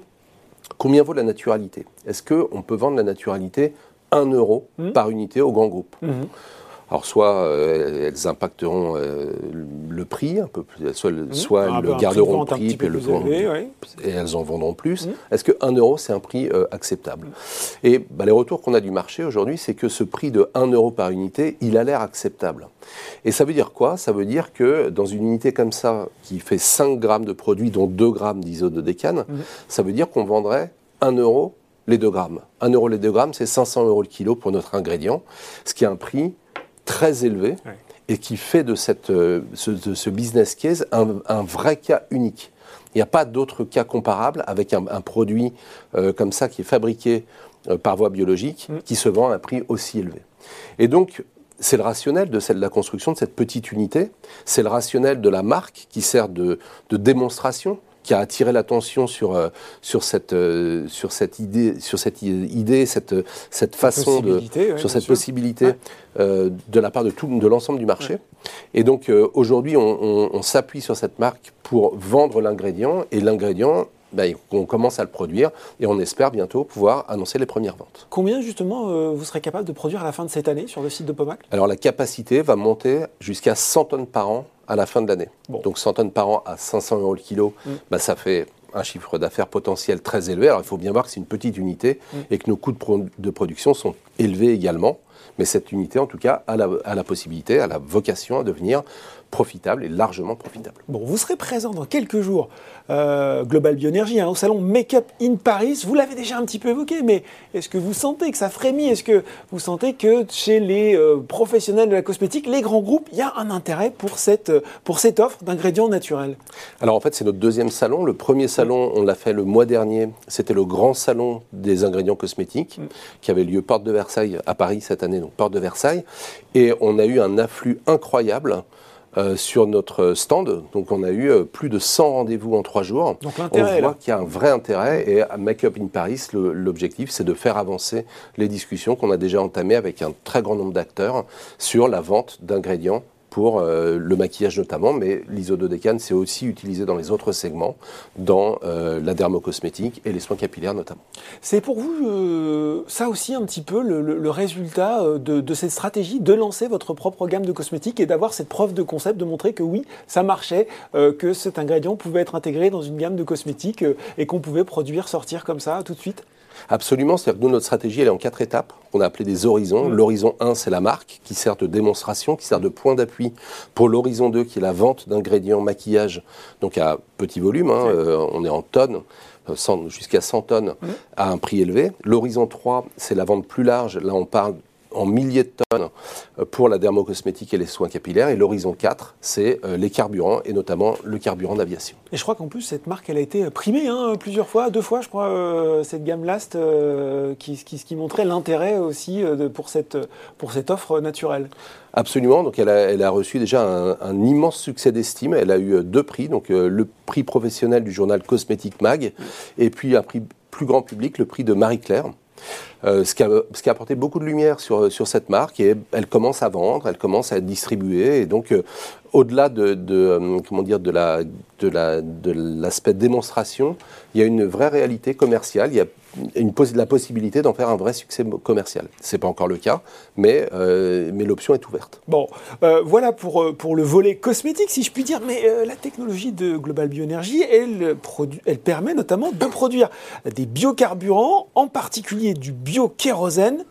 combien 0.78 1.02
vaut 1.02 1.12
la 1.12 1.22
naturalité? 1.22 1.86
Est-ce 2.06 2.22
que 2.22 2.48
on 2.50 2.62
peut 2.62 2.74
vendre 2.74 2.96
la 2.96 3.02
naturalité 3.02 3.74
1 4.12 4.26
euro 4.26 4.68
mmh. 4.78 4.90
par 4.90 5.10
unité 5.10 5.40
au 5.40 5.52
grand 5.52 5.66
groupe. 5.66 5.96
Mmh. 6.02 6.22
Alors 6.92 7.06
soit 7.06 7.36
euh, 7.36 8.08
elles 8.08 8.28
impacteront 8.28 8.96
euh, 8.98 9.32
le 9.88 10.04
prix 10.04 10.38
un 10.40 10.46
peu 10.46 10.62
plus, 10.62 10.92
soit, 10.92 11.10
mmh. 11.10 11.32
soit 11.32 11.64
elles 11.64 11.84
le 11.84 11.94
garderont 11.94 12.40
le 12.40 12.44
prix 12.44 12.76
et, 12.78 12.86
le 12.86 13.00
et 14.04 14.10
elles 14.10 14.36
en 14.36 14.42
vendront 14.42 14.74
plus. 14.74 15.08
Est-ce 15.30 15.42
que 15.42 15.52
1 15.62 15.72
euro 15.72 15.96
c'est 15.96 16.12
un 16.12 16.18
prix 16.18 16.50
euh, 16.52 16.66
acceptable? 16.70 17.28
Et 17.82 17.98
bah, 18.10 18.26
les 18.26 18.30
retours 18.30 18.60
qu'on 18.60 18.74
a 18.74 18.80
du 18.80 18.90
marché 18.90 19.24
aujourd'hui, 19.24 19.56
c'est 19.56 19.72
que 19.72 19.88
ce 19.88 20.04
prix 20.04 20.30
de 20.30 20.50
1 20.52 20.66
euro 20.72 20.90
par 20.90 21.08
unité, 21.08 21.56
il 21.62 21.78
a 21.78 21.84
l'air 21.84 22.02
acceptable. 22.02 22.68
Et 23.24 23.32
ça 23.32 23.46
veut 23.46 23.54
dire 23.54 23.72
quoi? 23.72 23.96
Ça 23.96 24.12
veut 24.12 24.26
dire 24.26 24.52
que 24.52 24.90
dans 24.90 25.06
une 25.06 25.26
unité 25.26 25.54
comme 25.54 25.72
ça, 25.72 26.08
qui 26.22 26.40
fait 26.40 26.58
5 26.58 26.98
grammes 26.98 27.24
de 27.24 27.32
produit, 27.32 27.70
dont 27.70 27.86
2 27.86 28.10
grammes 28.10 28.44
d'isododécane, 28.44 29.24
ça 29.66 29.82
veut 29.82 29.92
dire 29.92 30.10
qu'on 30.10 30.24
vendrait 30.24 30.70
1 31.00 31.12
euro 31.12 31.54
les 31.86 31.98
2 31.98 32.10
grammes. 32.10 32.40
1 32.60 32.70
euro 32.70 32.88
les 32.88 32.98
2 32.98 33.10
grammes, 33.10 33.34
c'est 33.34 33.46
500 33.46 33.86
euros 33.86 34.02
le 34.02 34.08
kilo 34.08 34.34
pour 34.34 34.52
notre 34.52 34.74
ingrédient, 34.74 35.22
ce 35.64 35.74
qui 35.74 35.84
est 35.84 35.88
un 35.88 35.96
prix 35.96 36.34
très 36.84 37.24
élevé 37.24 37.56
et 38.08 38.18
qui 38.18 38.36
fait 38.36 38.64
de, 38.64 38.74
cette, 38.74 39.10
euh, 39.10 39.42
ce, 39.54 40.10
business 40.10 40.54
case 40.54 40.86
un, 40.92 41.42
vrai 41.42 41.76
cas 41.76 42.02
unique. 42.10 42.52
Il 42.94 42.98
n'y 42.98 43.02
a 43.02 43.06
pas 43.06 43.24
d'autre 43.24 43.64
cas 43.64 43.84
comparable 43.84 44.44
avec 44.46 44.74
un, 44.74 44.82
produit 45.00 45.52
euh, 45.94 46.12
comme 46.12 46.32
ça 46.32 46.48
qui 46.48 46.62
est 46.62 46.64
fabriqué 46.64 47.24
euh, 47.68 47.78
par 47.78 47.96
voie 47.96 48.10
biologique, 48.10 48.68
mm. 48.68 48.78
qui 48.84 48.96
se 48.96 49.08
vend 49.08 49.30
à 49.30 49.34
un 49.34 49.38
prix 49.38 49.62
aussi 49.68 50.00
élevé. 50.00 50.22
Et 50.78 50.88
donc, 50.88 51.24
c'est 51.58 51.76
le 51.76 51.84
rationnel 51.84 52.28
de, 52.28 52.40
celle, 52.40 52.56
de 52.56 52.60
la 52.60 52.68
construction 52.68 53.12
de 53.12 53.16
cette 53.16 53.36
petite 53.36 53.70
unité, 53.70 54.10
c'est 54.44 54.62
le 54.62 54.68
rationnel 54.68 55.20
de 55.20 55.28
la 55.28 55.42
marque 55.42 55.86
qui 55.88 56.02
sert 56.02 56.28
de, 56.28 56.58
de 56.90 56.96
démonstration 56.96 57.78
qui 58.02 58.14
a 58.14 58.18
attiré 58.18 58.52
l'attention 58.52 59.06
sur, 59.06 59.34
euh, 59.34 59.48
sur, 59.80 60.02
cette, 60.02 60.32
euh, 60.32 60.86
sur 60.88 61.12
cette 61.12 61.38
idée, 61.38 61.80
sur 61.80 61.98
cette 61.98 62.22
idée, 62.22 62.86
cette, 62.86 63.14
cette 63.50 63.76
façon 63.76 64.20
de, 64.20 64.42
sur 64.76 64.90
cette 64.90 65.06
possibilité 65.06 65.72
euh, 66.18 66.50
de 66.68 66.80
la 66.80 66.90
part 66.90 67.04
de 67.04 67.10
tout, 67.10 67.26
de 67.26 67.46
l'ensemble 67.46 67.78
du 67.78 67.86
marché. 67.86 68.18
Et 68.74 68.82
donc 68.82 69.10
aujourd'hui, 69.34 69.76
on, 69.76 70.42
s'appuie 70.42 70.80
sur 70.80 70.96
cette 70.96 71.20
marque 71.20 71.52
pour 71.62 71.94
vendre 71.96 72.40
l'ingrédient 72.40 73.04
et 73.12 73.20
l'ingrédient. 73.20 73.86
Ben, 74.12 74.34
on 74.50 74.66
commence 74.66 74.98
à 74.98 75.04
le 75.04 75.08
produire 75.08 75.50
et 75.80 75.86
on 75.86 75.98
espère 75.98 76.30
bientôt 76.30 76.64
pouvoir 76.64 77.06
annoncer 77.08 77.38
les 77.38 77.46
premières 77.46 77.76
ventes. 77.76 78.06
Combien 78.10 78.42
justement 78.42 79.14
vous 79.14 79.24
serez 79.24 79.40
capable 79.40 79.64
de 79.64 79.72
produire 79.72 80.02
à 80.02 80.04
la 80.04 80.12
fin 80.12 80.24
de 80.24 80.30
cette 80.30 80.48
année 80.48 80.66
sur 80.66 80.82
le 80.82 80.90
site 80.90 81.06
de 81.06 81.12
Pomac? 81.12 81.38
Alors 81.50 81.66
la 81.66 81.76
capacité 81.76 82.42
va 82.42 82.56
monter 82.56 83.04
jusqu'à 83.20 83.54
100 83.54 83.84
tonnes 83.86 84.06
par 84.06 84.28
an 84.28 84.44
à 84.72 84.76
la 84.76 84.86
fin 84.86 85.02
de 85.02 85.08
l'année. 85.08 85.28
Donc 85.50 85.78
100 85.78 85.92
tonnes 85.92 86.10
par 86.10 86.28
an 86.30 86.42
à 86.46 86.56
500 86.56 86.98
euros 87.00 87.14
le 87.14 87.20
kilo, 87.20 87.52
mm. 87.66 87.70
bah, 87.90 87.98
ça 87.98 88.16
fait 88.16 88.46
un 88.72 88.82
chiffre 88.82 89.18
d'affaires 89.18 89.48
potentiel 89.48 90.00
très 90.00 90.30
élevé. 90.30 90.48
Alors 90.48 90.60
il 90.60 90.64
faut 90.64 90.78
bien 90.78 90.92
voir 90.92 91.04
que 91.04 91.10
c'est 91.10 91.20
une 91.20 91.26
petite 91.26 91.58
unité 91.58 92.00
mm. 92.12 92.16
et 92.30 92.38
que 92.38 92.48
nos 92.48 92.56
coûts 92.56 92.72
de, 93.18 93.30
production 93.30 93.74
sont 93.74 93.94
élevés 94.18 94.54
également. 94.54 94.98
Mais 95.38 95.44
cette 95.44 95.72
unité, 95.72 95.98
en 95.98 96.06
tout 96.06 96.16
cas, 96.16 96.42
a 96.46 96.56
la, 96.56 96.68
a 96.84 96.94
la, 96.94 97.04
possibilité, 97.04 97.60
a 97.60 97.66
la 97.66 97.78
vocation 97.78 98.40
à 98.40 98.44
devenir 98.44 98.82
profitable 99.32 99.82
et 99.82 99.88
largement 99.88 100.36
profitable. 100.36 100.76
Bon, 100.88 101.00
vous 101.02 101.16
serez 101.16 101.36
présent 101.36 101.70
dans 101.70 101.86
quelques 101.86 102.20
jours, 102.20 102.50
euh, 102.90 103.44
Global 103.44 103.74
Bioénergie, 103.76 104.20
hein, 104.20 104.28
au 104.28 104.34
salon 104.34 104.60
Make 104.60 104.92
Up 104.92 105.06
in 105.20 105.36
Paris. 105.36 105.82
Vous 105.86 105.94
l'avez 105.94 106.14
déjà 106.14 106.36
un 106.36 106.44
petit 106.44 106.58
peu 106.58 106.68
évoqué, 106.68 107.02
mais 107.02 107.24
est-ce 107.54 107.70
que 107.70 107.78
vous 107.78 107.94
sentez 107.94 108.30
que 108.30 108.36
ça 108.36 108.50
frémit? 108.50 108.88
Est-ce 108.88 109.02
que 109.02 109.24
vous 109.50 109.58
sentez 109.58 109.94
que 109.94 110.26
chez 110.28 110.60
les 110.60 110.94
euh, 110.94 111.16
professionnels 111.16 111.88
de 111.88 111.94
la 111.94 112.02
cosmétique, 112.02 112.46
les 112.46 112.60
grands 112.60 112.82
groupes, 112.82 113.08
il 113.10 113.18
y 113.18 113.22
a 113.22 113.32
un 113.36 113.50
intérêt 113.50 113.90
pour 113.90 114.18
cette, 114.18 114.52
pour 114.84 114.98
cette 114.98 115.18
offre 115.18 115.42
d'ingrédients 115.42 115.88
naturels? 115.88 116.36
Alors 116.82 116.94
en 116.94 117.00
fait, 117.00 117.14
c'est 117.14 117.24
notre 117.24 117.38
deuxième 117.38 117.70
salon. 117.70 118.04
Le 118.04 118.12
premier 118.12 118.48
salon, 118.48 118.92
on 118.94 119.02
l'a 119.02 119.14
fait 119.14 119.32
le 119.32 119.44
mois 119.44 119.64
dernier. 119.64 120.10
C'était 120.28 120.54
le 120.54 120.66
grand 120.66 120.92
salon 120.92 121.42
des 121.54 121.84
ingrédients 121.84 122.16
cosmétiques 122.16 122.78
mm. 122.78 122.88
qui 123.22 123.30
avait 123.30 123.44
lieu 123.44 123.62
porte 123.62 123.82
de 123.82 123.92
Versailles 123.92 124.38
à 124.44 124.54
Paris 124.54 124.82
cette 124.82 125.02
année, 125.02 125.20
donc 125.20 125.32
porte 125.32 125.54
de 125.54 125.58
Versailles. 125.58 126.04
Et 126.54 126.74
on 126.82 126.98
a 126.98 127.06
eu 127.06 127.18
un 127.18 127.38
afflux 127.38 127.80
incroyable. 127.86 128.62
Euh, 129.18 129.36
sur 129.36 129.66
notre 129.66 130.14
stand. 130.14 130.62
Donc 130.72 130.90
on 130.90 131.02
a 131.02 131.10
eu 131.10 131.30
euh, 131.30 131.44
plus 131.44 131.68
de 131.68 131.78
100 131.78 132.12
rendez-vous 132.12 132.54
en 132.54 132.62
trois 132.62 132.82
jours. 132.82 133.18
Donc 133.20 133.34
on 133.52 133.62
voit 133.62 133.94
qu'il 133.94 134.08
y 134.08 134.10
a 134.10 134.18
un 134.18 134.24
vrai 134.24 134.48
intérêt 134.48 135.04
et 135.06 135.20
à 135.20 135.36
Make 135.36 135.64
Up 135.64 135.76
in 135.78 135.88
Paris, 135.88 136.28
l'objectif 136.32 137.10
c'est 137.10 137.22
de 137.22 137.34
faire 137.34 137.58
avancer 137.58 138.06
les 138.38 138.48
discussions 138.48 138.96
qu'on 138.96 139.10
a 139.10 139.18
déjà 139.18 139.42
entamées 139.42 139.74
avec 139.74 140.00
un 140.00 140.14
très 140.24 140.40
grand 140.40 140.54
nombre 140.54 140.72
d'acteurs 140.72 141.26
sur 141.58 141.88
la 141.88 142.00
vente 142.00 142.38
d'ingrédients 142.40 143.02
pour 143.32 143.60
euh, 143.60 143.96
le 143.98 144.14
maquillage 144.14 144.58
notamment, 144.58 144.92
mais 144.92 145.22
l'isododécane 145.30 145.98
c'est 145.98 146.12
aussi 146.12 146.44
utilisé 146.44 146.84
dans 146.84 146.96
les 146.96 147.10
autres 147.10 147.32
segments, 147.32 147.76
dans 148.16 148.58
euh, 148.62 149.00
la 149.02 149.14
dermocosmétique 149.14 150.02
et 150.04 150.12
les 150.12 150.20
soins 150.20 150.36
capillaires 150.36 150.74
notamment. 150.74 151.00
C'est 151.40 151.62
pour 151.62 151.80
vous 151.80 152.06
euh, 152.06 152.82
ça 152.88 153.08
aussi 153.08 153.34
un 153.34 153.42
petit 153.46 153.62
peu 153.62 153.80
le, 153.82 154.30
résultat 154.30 155.02
de, 155.18 155.54
cette 155.54 155.70
stratégie 155.70 156.20
de 156.20 156.34
lancer 156.34 156.68
votre 156.68 156.92
propre 156.92 157.26
gamme 157.26 157.46
de 157.46 157.52
cosmétiques 157.52 158.00
et 158.00 158.06
d'avoir 158.06 158.34
cette 158.34 158.50
preuve 158.50 158.74
de 158.74 158.82
concept, 158.82 159.18
de 159.18 159.24
montrer 159.24 159.54
que 159.54 159.62
oui, 159.62 159.86
ça 160.06 160.22
marchait, 160.22 160.68
que 160.92 161.32
cet 161.32 161.58
ingrédient 161.58 161.96
pouvait 161.96 162.20
être 162.20 162.34
intégré 162.34 162.68
dans 162.68 162.82
une 162.82 162.98
gamme 162.98 163.16
de 163.16 163.24
cosmétiques 163.24 163.84
et 164.18 164.26
qu'on 164.26 164.40
pouvait 164.40 164.64
produire, 164.64 165.08
sortir 165.08 165.44
comme 165.44 165.60
ça 165.60 165.82
tout 165.84 165.94
de 165.94 165.98
suite? 165.98 166.24
Absolument, 166.68 167.16
c'est-à-dire 167.16 167.40
que 167.40 167.44
nous, 167.44 167.50
notre 167.50 167.64
stratégie, 167.64 168.00
elle 168.00 168.06
est 168.06 168.10
en 168.10 168.18
quatre 168.18 168.40
étapes, 168.40 168.72
qu'on 168.90 169.00
a 169.00 169.06
appelées 169.06 169.24
des 169.24 169.46
horizons. 169.46 169.88
L'horizon 169.88 170.34
1, 170.40 170.54
c'est 170.54 170.70
la 170.70 170.80
marque, 170.80 171.20
qui 171.24 171.34
sert 171.34 171.56
de 171.56 171.66
démonstration, 171.66 172.36
qui 172.36 172.46
sert 172.46 172.60
de 172.60 172.68
point 172.68 172.94
d'appui 172.94 173.32
pour 173.74 173.88
l'horizon 173.88 174.28
2, 174.28 174.44
qui 174.44 174.58
est 174.58 174.62
la 174.62 174.72
vente 174.72 175.08
d'ingrédients 175.08 175.60
maquillage, 175.60 176.22
donc 176.60 176.78
à 176.78 176.98
petit 177.18 177.40
volume, 177.40 177.70
hein, 177.70 177.86
euh, 177.86 178.26
on 178.32 178.44
est 178.44 178.48
en 178.48 178.62
tonnes 178.62 179.02
euh, 179.48 179.88
jusqu'à 179.88 180.20
100 180.20 180.42
tonnes 180.42 180.74
à 181.16 181.30
un 181.30 181.38
prix 181.38 181.60
élevé. 181.60 181.92
L'horizon 182.04 182.46
3, 182.46 182.86
c'est 182.96 183.14
la 183.14 183.24
vente 183.24 183.46
plus 183.46 183.64
large. 183.64 183.98
Là, 183.98 184.14
on 184.14 184.24
parle 184.24 184.54
en 184.94 185.06
milliers 185.06 185.44
de 185.44 185.52
tonnes 185.70 185.88
euh, 186.38 186.44
pour 186.44 186.68
la 186.68 186.78
dermocosmétique 186.78 187.52
et 187.54 187.58
les 187.58 187.66
soins 187.66 187.88
capillaires. 187.88 188.28
Et 188.28 188.36
l'horizon 188.36 188.72
4, 188.72 189.16
c'est 189.20 189.60
euh, 189.64 189.76
les 189.76 189.90
carburants, 189.90 190.40
et 190.44 190.52
notamment 190.52 190.94
le 191.04 191.18
carburant 191.18 191.56
d'aviation. 191.56 191.96
Et 192.12 192.16
je 192.16 192.22
crois 192.22 192.34
qu'en 192.34 192.48
plus, 192.48 192.62
cette 192.62 192.86
marque, 192.86 193.08
elle 193.10 193.16
a 193.16 193.20
été 193.20 193.48
primée 193.50 193.88
hein, 193.88 194.14
plusieurs 194.18 194.48
fois, 194.48 194.70
deux 194.70 194.80
fois, 194.80 195.00
je 195.00 195.08
crois, 195.08 195.28
euh, 195.28 195.82
cette 195.82 196.04
gamme 196.04 196.24
Last, 196.24 196.56
qui, 197.38 197.56
qui, 197.56 197.96
montrait 197.96 198.24
l'intérêt 198.24 198.78
aussi 198.78 199.22
pour, 199.54 199.68
cette, 199.68 199.98
pour 200.38 200.52
cette 200.52 200.70
offre 200.70 201.00
naturelle. 201.00 201.48
Absolument, 201.94 202.42
donc 202.42 202.58
elle 202.58 202.68
a, 202.68 202.90
elle 202.90 203.02
a 203.02 203.10
reçu 203.10 203.38
déjà 203.38 203.62
un, 204.00 204.24
immense 204.24 204.56
succès 204.56 204.92
d'estime. 204.92 205.34
Elle 205.34 205.50
a 205.50 205.58
eu 205.58 205.82
deux 205.82 206.02
prix, 206.02 206.28
donc 206.28 206.48
le 206.48 206.88
prix 207.06 207.22
professionnel 207.22 207.84
du 207.84 207.92
journal 207.92 208.22
Cosmétique 208.22 208.80
Mag, 208.80 209.12
et 209.58 209.70
puis 209.70 209.96
un 209.96 210.02
prix 210.02 210.22
plus 210.50 210.66
grand 210.66 210.82
public, 210.82 211.18
le 211.18 211.24
prix 211.26 211.44
de 211.44 211.54
Marie-Claire. 211.54 212.12
Euh, 212.84 213.04
ce, 213.04 213.14
qui 213.14 213.22
a, 213.22 213.72
apporté 213.72 213.94
beaucoup 213.94 214.18
de 214.18 214.24
lumière 214.24 214.58
sur, 214.58 214.90
sur 214.90 215.06
cette 215.06 215.28
marque 215.28 215.60
et 215.60 215.76
elle 215.92 216.06
commence 216.06 216.42
à 216.42 216.48
vendre, 216.48 216.88
elle 216.88 216.98
commence 216.98 217.32
à 217.32 217.36
être 217.36 217.46
distribuée 217.46 218.22
et 218.22 218.26
donc 218.26 218.50
euh, 218.50 218.64
au-delà 219.12 219.48
de, 219.48 219.76
euh, 219.90 220.40
comment 220.48 220.62
dire 220.62 220.80
de 220.80 220.90
l'aspect 221.62 222.94
démonstration, 222.94 223.76
il 224.14 224.20
y 224.20 224.24
a 224.24 224.26
une 224.26 224.44
vraie 224.44 224.68
réalité 224.68 225.14
commerciale, 225.14 225.70
il 225.72 225.76
y 225.76 225.80
a 225.80 225.86
la 226.74 226.86
possibilité 226.86 227.42
d'en 227.42 227.54
faire 227.54 227.68
un 227.68 227.76
vrai 227.76 227.92
succès 227.92 228.24
commercial. 228.42 228.88
C'est 229.00 229.18
pas 229.18 229.28
encore 229.28 229.48
le 229.48 229.56
cas, 229.56 229.82
mais 230.16 230.48
mais 230.52 231.24
l'option 231.24 231.54
est 231.54 231.66
ouverte. 231.68 232.00
Bon, 232.08 232.28
voilà 232.84 233.12
pour 233.12 233.56
pour 233.56 233.76
le 233.76 233.82
volet 233.82 234.16
cosmétique, 234.16 234.70
si 234.70 234.82
je 234.82 234.90
puis 234.90 235.04
dire. 235.04 235.20
Mais 235.26 235.42
la 235.64 235.76
technologie 235.76 236.32
de 236.32 236.56
Global 236.56 236.88
Bioénergie, 236.88 237.42
elle 237.42 237.96
elle 238.46 238.58
permet 238.58 238.94
notamment 238.94 239.32
de 239.32 239.46
produire 239.46 239.90
des 240.24 240.46
biocarburants, 240.46 241.48
en 241.54 241.68
particulier 241.68 242.34
du 242.34 242.52
biokérosène. 242.52 243.64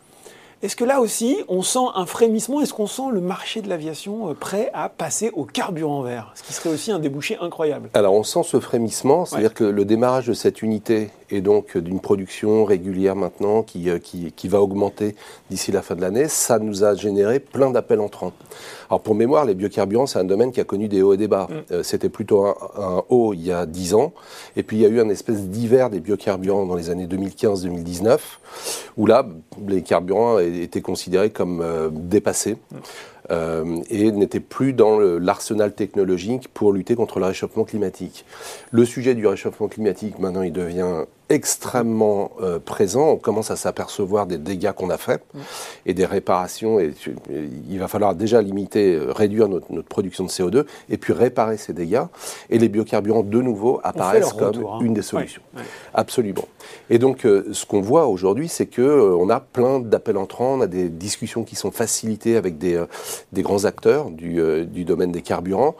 Est-ce 0.62 0.76
que 0.76 0.84
là 0.84 1.00
aussi, 1.00 1.38
on 1.48 1.62
sent 1.62 1.80
un 1.96 2.06
frémissement? 2.06 2.60
Est-ce 2.60 2.72
qu'on 2.72 2.86
sent 2.86 3.10
le 3.12 3.20
marché 3.20 3.62
de 3.62 3.68
l'aviation 3.68 4.30
euh, 4.30 4.34
prêt 4.34 4.70
à 4.72 4.88
passer 4.88 5.32
au 5.34 5.44
carburant 5.44 6.02
vert? 6.02 6.30
Ce 6.36 6.44
qui 6.44 6.52
serait 6.52 6.70
aussi 6.70 6.92
un 6.92 7.00
débouché 7.00 7.36
incroyable. 7.40 7.90
Alors, 7.94 8.14
on 8.14 8.22
sent 8.22 8.44
ce 8.44 8.60
frémissement, 8.60 9.24
c'est-à-dire 9.24 9.54
que 9.54 9.64
le 9.64 9.84
démarrage 9.84 10.28
de 10.28 10.34
cette 10.34 10.62
unité 10.62 11.10
et 11.32 11.40
donc 11.40 11.76
d'une 11.76 11.98
production 11.98 12.64
régulière 12.64 13.16
maintenant 13.16 13.62
qui, 13.62 13.90
euh, 13.90 13.98
qui, 13.98 14.30
qui 14.32 14.48
va 14.48 14.60
augmenter 14.60 15.16
d'ici 15.50 15.72
la 15.72 15.82
fin 15.82 15.96
de 15.96 16.00
l'année, 16.00 16.28
ça 16.28 16.58
nous 16.58 16.84
a 16.84 16.94
généré 16.94 17.40
plein 17.40 17.70
d'appels 17.70 18.00
entrants. 18.00 18.32
Alors 18.88 19.00
pour 19.00 19.14
mémoire, 19.14 19.46
les 19.46 19.54
biocarburants, 19.54 20.06
c'est 20.06 20.18
un 20.18 20.24
domaine 20.24 20.52
qui 20.52 20.60
a 20.60 20.64
connu 20.64 20.86
des 20.86 21.02
hauts 21.02 21.14
et 21.14 21.16
des 21.16 21.28
bas. 21.28 21.48
Mm. 21.50 21.72
Euh, 21.72 21.82
c'était 21.82 22.10
plutôt 22.10 22.44
un, 22.44 23.02
haut 23.08 23.32
il 23.32 23.46
y 23.46 23.50
a 23.50 23.66
10 23.66 23.94
ans, 23.94 24.12
et 24.54 24.62
puis 24.62 24.76
il 24.76 24.82
y 24.82 24.86
a 24.86 24.88
eu 24.88 25.00
un 25.00 25.08
espèce 25.08 25.48
d'hiver 25.48 25.88
des 25.88 26.00
biocarburants 26.00 26.66
dans 26.66 26.76
les 26.76 26.90
années 26.90 27.06
2015-2019, 27.06 28.18
où 28.98 29.06
là, 29.06 29.26
les 29.66 29.82
carburants 29.82 30.38
étaient 30.60 30.80
considérés 30.80 31.30
comme 31.30 31.60
euh, 31.60 31.88
dépassés. 31.90 32.54
Mm. 32.54 32.76
Euh, 33.30 33.76
et 33.88 34.10
n'était 34.10 34.40
plus 34.40 34.72
dans 34.72 34.98
l'arsenal 34.98 35.72
technologique 35.74 36.48
pour 36.52 36.72
lutter 36.72 36.96
contre 36.96 37.20
le 37.20 37.26
réchauffement 37.26 37.62
climatique. 37.62 38.24
Le 38.72 38.84
sujet 38.84 39.14
du 39.14 39.26
réchauffement 39.26 39.68
climatique, 39.68 40.18
maintenant, 40.18 40.42
il 40.42 40.52
devient 40.52 41.04
extrêmement 41.28 42.32
euh, 42.40 42.58
présent. 42.58 43.10
On 43.10 43.16
commence 43.16 43.50
à 43.50 43.56
s'apercevoir 43.56 44.26
des 44.26 44.38
dégâts 44.38 44.72
qu'on 44.72 44.90
a 44.90 44.98
faits 44.98 45.22
mm. 45.32 45.38
et 45.86 45.94
des 45.94 46.04
réparations. 46.04 46.78
Et, 46.78 46.92
il 47.70 47.78
va 47.78 47.88
falloir 47.88 48.14
déjà 48.14 48.42
limiter, 48.42 48.94
euh, 48.94 49.12
réduire 49.12 49.48
notre, 49.48 49.82
production 49.82 50.24
de 50.24 50.28
CO2 50.28 50.64
et 50.90 50.98
puis 50.98 51.12
réparer 51.12 51.56
ces 51.56 51.72
dégâts. 51.72 52.04
Et 52.50 52.58
les 52.58 52.68
biocarburants, 52.68 53.22
de 53.22 53.40
nouveau, 53.40 53.80
apparaissent 53.82 54.32
comme 54.32 54.64
hein. 54.64 54.78
une 54.80 54.94
des 54.94 55.02
solutions. 55.02 55.42
Absolument. 55.94 56.46
Et 56.90 56.98
donc, 56.98 57.24
euh, 57.24 57.48
ce 57.52 57.66
qu'on 57.66 57.80
voit 57.80 58.06
aujourd'hui, 58.06 58.48
c'est 58.48 58.66
que 58.66 58.82
on 58.82 59.28
a 59.30 59.40
plein 59.40 59.80
d'appels 59.80 60.16
entrants, 60.16 60.54
on 60.54 60.60
a 60.60 60.66
des 60.66 60.88
discussions 60.88 61.44
qui 61.44 61.56
sont 61.56 61.70
facilitées 61.70 62.36
avec 62.36 62.58
des, 62.58 62.82
des 63.32 63.42
grands 63.42 63.64
acteurs 63.64 64.10
du, 64.10 64.40
du 64.66 64.84
domaine 64.84 65.12
des 65.12 65.22
carburants. 65.22 65.76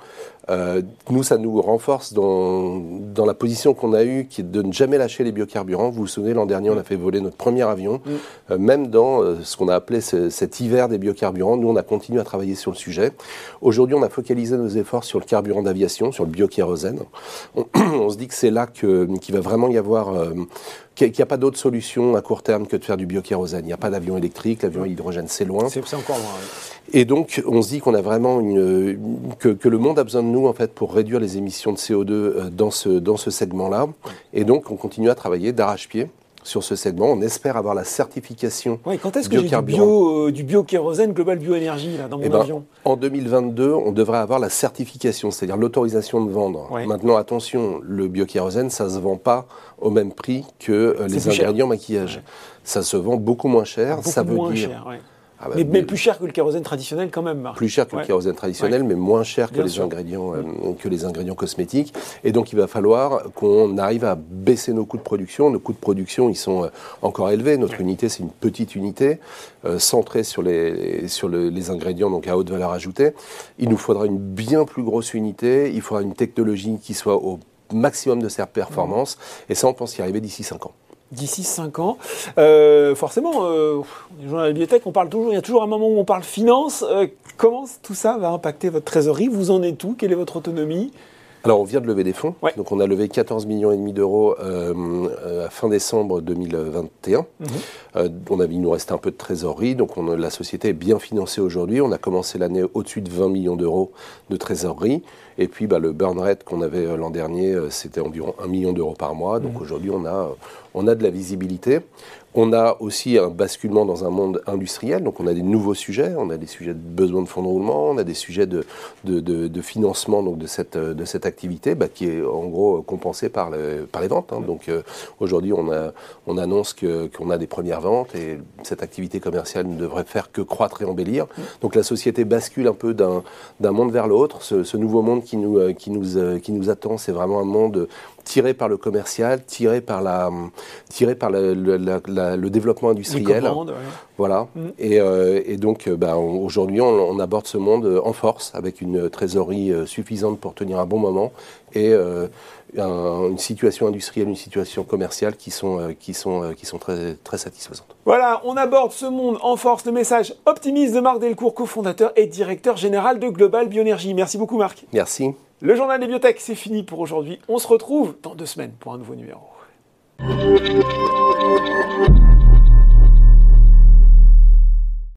Euh, 0.51 0.83
nous, 1.11 1.23
ça 1.23 1.39
nous 1.39 1.61
renforce 1.61 2.13
dans, 2.13 2.79
dans 2.79 3.25
la 3.25 3.35
position 3.35 3.75
qu'on 3.75 3.93
a 3.93 4.05
eue, 4.05 4.27
qui 4.29 4.41
est 4.41 4.45
de 4.45 4.63
ne 4.63 4.73
jamais 4.73 4.99
lâcher 4.99 5.25
les 5.25 5.33
biocarburants. 5.33 5.91
Vous 5.91 6.03
vous 6.03 6.07
souvenez, 6.07 6.35
l'an 6.35 6.47
dernier, 6.47 6.71
on 6.71 6.79
a 6.79 6.83
fait 6.83 6.97
voler 6.97 7.21
notre 7.21 7.37
premier 7.37 7.63
avion. 7.63 8.01
Mm. 8.05 8.11
Euh, 8.51 8.59
même 8.59 8.87
dans 8.89 9.23
euh, 9.23 9.37
ce 9.43 9.57
qu'on 9.57 9.69
a 9.69 9.75
appelé 9.75 10.01
cet 10.01 10.61
hiver 10.61 10.89
des 10.89 10.99
biocarburants, 10.99 11.57
nous, 11.57 11.69
on 11.69 11.77
a 11.77 11.83
continué 11.83 12.21
à 12.21 12.25
travailler 12.25 12.55
sur 12.55 12.71
le 12.71 12.77
sujet. 12.77 13.13
Aujourd'hui, 13.61 13.95
on 13.95 14.03
a 14.03 14.09
focalisé 14.09 14.57
nos 14.57 14.69
efforts 14.69 15.05
sur 15.05 15.19
le 15.19 15.25
carburant 15.25 15.63
d'aviation, 15.63 16.13
sur 16.13 16.25
le 16.25 16.31
biokérosène. 16.31 17.01
On, 17.55 17.67
on, 17.75 18.11
se 18.11 18.17
dit 18.17 18.27
que 18.27 18.35
c'est 18.35 18.51
là 18.51 18.67
qu'il 18.67 19.35
va 19.35 19.41
vraiment 19.41 19.69
y 19.69 19.79
avoir 19.79 20.13
qu'il 20.95 21.11
n'y 21.11 21.23
a 21.23 21.27
pas 21.27 21.37
d'autre 21.37 21.59
solution 21.59 22.17
à 22.17 22.23
court 22.23 22.43
terme 22.43 22.67
que 22.67 22.77
de 22.77 22.85
faire 22.85 22.97
du 22.97 23.07
biokérosène. 23.07 23.65
Il 23.65 23.69
n'y 23.69 23.73
a 23.73 23.79
pas 23.79 23.91
d'avion 23.91 24.17
électrique, 24.17 24.63
l'avion 24.63 24.83
à 24.83 24.89
hydrogène, 24.89 25.29
c'est 25.29 25.45
loin. 25.45 25.69
C'est 25.69 25.81
encore 25.95 26.19
loin. 26.19 26.27
Et 26.93 27.05
donc, 27.05 27.43
on 27.47 27.63
se 27.63 27.69
dit 27.69 27.81
qu'on 27.81 27.95
a 27.95 28.03
vraiment 28.03 28.41
une, 28.41 28.99
que, 29.39 29.49
que, 29.49 29.69
le 29.69 29.79
monde 29.79 29.99
a 29.99 30.05
besoin 30.05 30.23
de 30.23 30.29
nous 30.29 30.47
en 30.47 30.53
fait 30.53 30.73
pour 30.73 30.93
réduire 30.93 31.21
les 31.21 31.39
émissions 31.39 31.73
de 31.73 31.79
CO2 31.79 32.11
euh, 32.11 32.51
dans 32.51 32.71
ce 32.71 32.89
dans 32.89 33.17
ce 33.17 33.31
segment-là. 33.31 33.89
Et 34.35 34.45
donc, 34.45 34.71
on 34.71 34.77
continue 34.77 35.09
à 35.09 35.15
travailler 35.15 35.53
d'arrache-pied 35.53 36.09
sur 36.43 36.63
ce 36.63 36.77
segment. 36.77 37.07
On 37.07 37.21
espère 37.23 37.57
avoir 37.57 37.75
la 37.75 37.85
certification. 37.85 38.79
Quand 39.03 39.17
est-ce 39.17 39.29
que 39.29 39.39
j'ai 39.39 39.49
du, 39.49 39.63
bio, 39.63 40.29
euh, 40.29 40.33
du 40.33 40.43
biokérosène 40.43 41.13
Global 41.13 41.39
Bioénergie 41.39 41.97
là, 41.97 42.09
dans 42.09 42.19
mon 42.19 42.25
eh 42.25 42.29
ben, 42.29 42.41
avion 42.41 42.65
En 42.85 42.97
2022, 42.97 43.73
on 43.73 43.93
devrait 43.93 44.19
avoir 44.19 44.39
la 44.39 44.49
certification, 44.49 45.31
c'est-à-dire 45.31 45.57
l'autorisation 45.57 46.25
de 46.25 46.31
vendre. 46.31 46.69
Maintenant, 46.87 47.17
attention, 47.17 47.81
le 47.83 48.09
biokérosène, 48.09 48.71
ça 48.71 48.85
ne 48.85 48.91
se 48.91 48.99
vend 48.99 49.17
pas 49.17 49.47
au 49.81 49.91
même 49.91 50.13
prix 50.13 50.45
que 50.59 50.73
euh, 50.73 51.09
les 51.09 51.29
ingrédients 51.29 51.67
maquillage. 51.67 52.23
Ça 52.65 52.83
se 52.83 52.97
vend 52.97 53.17
beaucoup 53.17 53.49
moins 53.49 53.65
cher. 53.65 53.97
Beaucoup 53.97 54.09
ça 54.09 54.23
veut 54.23 54.37
moins 54.37 54.53
dire... 54.53 54.69
cher, 54.69 54.87
ah 55.45 55.49
bah, 55.49 55.57
mais, 55.69 55.83
plus 55.83 55.97
cher 55.97 56.19
que 56.19 56.25
le 56.25 56.31
kérosène 56.31 56.63
traditionnel 56.63 57.11
quand 57.11 57.23
même. 57.23 57.51
Plus 57.57 57.69
cher 57.69 57.89
que 57.89 57.97
le 57.97 58.05
kérosène 58.05 58.35
traditionnel, 58.35 58.85
mais 58.85 58.95
moins 58.95 59.25
cher 59.25 59.51
que 59.51 59.61
les, 59.61 59.81
ingrédients, 59.81 60.35
euh, 60.35 60.43
que 60.79 60.89
les 60.89 61.05
ingrédients 61.05 61.35
cosmétiques. 61.35 61.93
Et 62.23 62.31
donc 62.31 62.53
il 62.53 62.57
va 62.57 62.69
falloir 62.69 63.25
qu'on 63.35 63.77
arrive 63.77 64.05
à 64.05 64.15
baisser 64.15 64.73
nos 64.73 64.85
coûts 64.85 64.99
de 64.99 65.03
production. 65.03 65.51
Nos 65.51 65.59
coûts 65.59 65.73
de 65.73 65.79
production, 65.79 66.31
ils 66.31 66.37
sont 66.37 66.65
euh, 66.65 66.69
encore 67.03 67.31
élevés. 67.31 67.57
Notre 67.57 67.81
unité, 67.81 68.09
c'est 68.09 68.23
une 68.23 68.31
petite 68.31 68.77
unité 68.77 69.19
euh, 69.65 69.81
centrée 69.81 70.23
sur, 70.23 70.43
les, 70.43 71.09
sur 71.09 71.29
les 71.29 71.71
ingrédients 71.71 72.11
donc 72.11 72.29
à 72.29 72.37
haute 72.37 72.51
valeur 72.51 72.71
ajoutée. 72.71 73.13
Il 73.59 73.69
nous 73.69 73.77
faudra 73.77 74.07
une 74.07 74.19
bien 74.19 74.65
plus 74.65 74.85
grosse 74.85 75.13
unité. 75.13 75.73
Il 75.75 75.81
faudra 75.81 76.03
une 76.03 76.15
technologie 76.15 76.79
qui 76.81 76.95
soit 76.95 77.17
au 77.17 77.41
maximum 77.73 78.23
de 78.23 78.29
ses 78.29 78.45
performances. 78.47 79.19
Et 79.49 79.55
ça, 79.55 79.67
on 79.67 79.75
pense 79.75 79.97
y 79.99 80.03
arriver 80.03 80.21
d'ici 80.21 80.43
5 80.43 80.67
ans. 80.67 80.73
D'ici 81.13 81.45
5 81.45 81.79
ans. 81.79 81.99
Euh, 82.39 82.95
forcément, 82.95 83.45
euh, 83.45 83.83
les 84.21 84.29
gens 84.29 84.39
à 84.39 84.43
la 84.43 84.49
bibliothèque, 84.49 84.83
on 84.87 84.93
parle 84.93 85.09
toujours, 85.09 85.31
il 85.31 85.35
y 85.35 85.39
a 85.39 85.43
toujours 85.43 85.63
un 85.63 85.67
moment 85.67 85.89
où 85.89 85.99
on 85.99 86.05
parle 86.05 86.23
finance. 86.23 86.85
Euh, 86.89 87.07
comment 87.37 87.65
tout 87.83 87.95
ça 87.95 88.19
va 88.19 88.31
impacter 88.31 88.69
votre 88.69 88.87
trésorerie? 88.87 89.29
Vous 89.29 89.51
en 89.51 89.63
êtes 89.63 89.85
où? 89.85 89.95
Quelle 89.97 90.13
est 90.13 90.17
votre 90.17 90.37
autonomie? 90.37 90.93
Alors, 91.45 91.61
on 91.61 91.65
vient 91.65 91.81
de 91.81 91.87
lever 91.87 92.05
des 92.05 92.13
fonds. 92.13 92.37
Donc, 92.57 92.71
on 92.71 92.79
a 92.79 92.87
levé 92.87 93.09
14 93.09 93.47
millions 93.47 93.73
et 93.73 93.77
demi 93.77 93.93
d'euros 93.93 94.37
à 94.39 95.51
fin 95.51 95.69
décembre 95.69 96.21
2021. 96.21 97.27
Mhm. 97.41 98.09
on 98.31 98.41
a, 98.41 98.45
il 98.45 98.61
nous 98.61 98.71
restait 98.71 98.93
un 98.93 98.99
peu 98.99 99.11
de 99.11 99.17
trésorerie. 99.17 99.75
Donc, 99.75 99.97
on, 99.97 100.05
la 100.15 100.31
société 100.31 100.69
est 100.69 100.73
bien 100.73 101.01
financée 101.01 101.41
aujourd'hui. 101.41 101.81
On 101.81 101.91
a 101.91 101.99
commencé 101.99 102.39
l'année 102.39 102.63
au-dessus 102.75 103.01
de 103.01 103.11
20 103.11 103.29
millions 103.29 103.57
d'euros 103.57 103.91
de 104.31 104.37
trésorerie. 104.37 105.03
Et 105.37 105.49
puis, 105.49 105.67
bah, 105.67 105.81
le 105.81 105.93
burn 105.93 106.19
rate 106.21 106.45
qu'on 106.45 106.63
avait 106.63 106.97
l'an 106.97 107.11
dernier, 107.11 107.57
c'était 107.71 108.01
environ 108.01 108.35
1 108.43 108.47
million 108.47 108.73
d'euros 108.73 108.95
par 108.95 109.15
mois. 109.15 109.41
Donc, 109.41 109.55
mhm. 109.55 109.63
aujourd'hui, 109.63 109.91
on 109.91 110.07
a 110.07 110.37
on 110.75 110.87
a 110.87 110.95
de 110.95 111.03
la 111.03 111.11
visibilité. 111.11 111.81
On 112.35 112.53
a 112.53 112.77
aussi 112.81 113.19
un 113.19 113.29
basculement 113.29 113.85
dans 113.85 114.05
un 114.05 114.11
monde 114.11 114.43
industriel, 114.47 115.05
donc 115.05 115.21
on 115.21 115.27
a 115.27 115.35
des 115.35 115.43
nouveaux 115.43 115.75
sujets, 115.75 116.15
on 116.17 116.31
a 116.31 116.39
des 116.39 116.47
sujets 116.47 116.73
de 116.73 116.79
besoin 116.79 117.23
de 117.23 117.29
fonds 117.29 117.43
de 117.43 117.47
roulement, 117.47 117.91
on 117.91 117.99
a 117.99 118.05
des 118.05 118.15
sujets 118.15 118.47
de, 118.47 118.65
de, 119.05 119.61
financement 119.61 120.23
donc 120.23 120.39
de, 120.39 120.47
cette, 120.47 120.77
de 120.77 121.05
cette 121.05 121.27
activité 121.27 121.75
bah, 121.75 121.89
qui 121.89 122.09
est 122.09 122.23
en 122.23 122.47
gros 122.47 122.83
compensée 122.83 123.29
par, 123.29 123.51
par 123.91 124.03
les 124.03 124.09
ventes. 124.09 124.33
Hein. 124.33 124.43
Donc 124.47 124.69
euh, 124.69 124.83
aujourd'hui 125.21 125.53
on, 125.53 125.69
on 126.27 126.39
annonce 126.39 126.75
qu'on 126.75 127.31
a 127.31 127.39
des 127.39 127.47
premières 127.47 127.81
ventes 127.81 128.15
et 128.15 128.39
cette 128.63 128.83
activité 128.83 129.21
commerciale 129.21 129.67
ne 129.67 129.77
devrait 129.77 130.05
faire 130.05 130.33
que 130.33 130.41
croître 130.41 130.83
et 130.83 130.85
embellir. 130.85 131.27
Donc 131.61 131.75
la 131.75 131.83
société 131.83 132.25
bascule 132.25 132.67
un 132.67 132.75
peu 132.75 132.95
d'un 132.95 133.23
monde 133.61 133.93
vers 133.93 134.09
l'autre. 134.09 134.43
Ce, 134.43 134.77
nouveau 134.77 135.03
monde 135.03 135.23
qui 135.23 135.37
nous, 135.37 135.59
euh, 135.59 135.73
qui 135.73 135.91
nous, 135.91 136.17
euh, 136.17 136.39
qui 136.39 136.53
nous 136.53 136.71
attend, 136.71 136.99
c'est 136.99 137.13
vraiment 137.13 137.41
un 137.41 137.45
monde 137.45 137.89
tiré 138.25 138.55
par 138.55 138.69
le 138.69 138.77
commercial, 138.77 139.45
tiré 139.45 139.81
par, 139.81 140.03
la, 140.03 140.31
tiré 140.89 141.15
par 141.15 141.31
le 141.31 142.49
développement 142.49 142.91
industriel. 142.91 143.51
Voilà. 144.19 144.47
Mm. 144.55 144.61
Euh, 144.81 145.43
et, 145.45 145.57
donc, 145.57 145.89
euh, 145.89 145.97
ben, 145.97 146.15
aujourd'hui, 146.15 146.81
on, 146.81 147.19
aborde 147.19 147.47
ce 147.47 147.59
monde 147.59 148.01
en 148.05 148.13
force, 148.13 148.53
avec 148.55 148.81
une 148.81 149.11
trésorerie 149.11 149.73
euh, 149.73 149.87
suffisante 149.87 150.39
pour 150.39 150.55
tenir 150.55 150.79
un 150.79 150.87
bon 150.87 150.99
moment 150.99 151.33
et 151.75 151.95
une 152.77 153.39
situation 153.39 153.87
industrielle, 153.87 154.29
une 154.29 154.37
situation 154.37 154.85
commerciale 154.85 155.37
qui 155.37 155.51
sont, 155.51 155.95
qui 155.99 156.13
sont, 156.13 156.53
qui 156.55 156.67
sont 156.67 156.77
très, 156.77 157.15
très 157.25 157.39
satisfaisantes. 157.39 157.97
Voilà, 158.05 158.43
on 158.45 158.59
aborde 158.59 158.93
ce 158.93 159.07
monde 159.07 159.39
en 159.41 159.57
force. 159.57 159.87
Le 159.87 159.93
message 159.93 160.35
optimiste 160.45 160.95
de 160.95 161.01
Marc 161.01 161.19
Delcourt, 161.21 161.55
cofondateur 161.55 162.13
et 162.15 162.27
directeur 162.27 162.77
général 162.77 163.19
de 163.19 163.29
Global 163.29 163.69
Bioénergie. 163.69 164.13
Merci 164.13 164.37
beaucoup, 164.37 164.59
Marc. 164.59 164.85
Merci. 164.93 165.33
Le 165.65 165.77
journal 165.77 166.01
des 166.01 166.09
biotech, 166.09 166.41
c'est 166.41 166.57
fini 166.57 166.83
pour 166.83 166.99
aujourd'hui. 166.99 167.39
On 167.47 167.59
se 167.59 167.69
retrouve 167.69 168.17
dans 168.21 168.35
deux 168.35 168.47
semaines 168.47 168.73
pour 168.81 168.95
un 168.95 168.99
nouveau 168.99 169.15
numéro. 169.15 169.47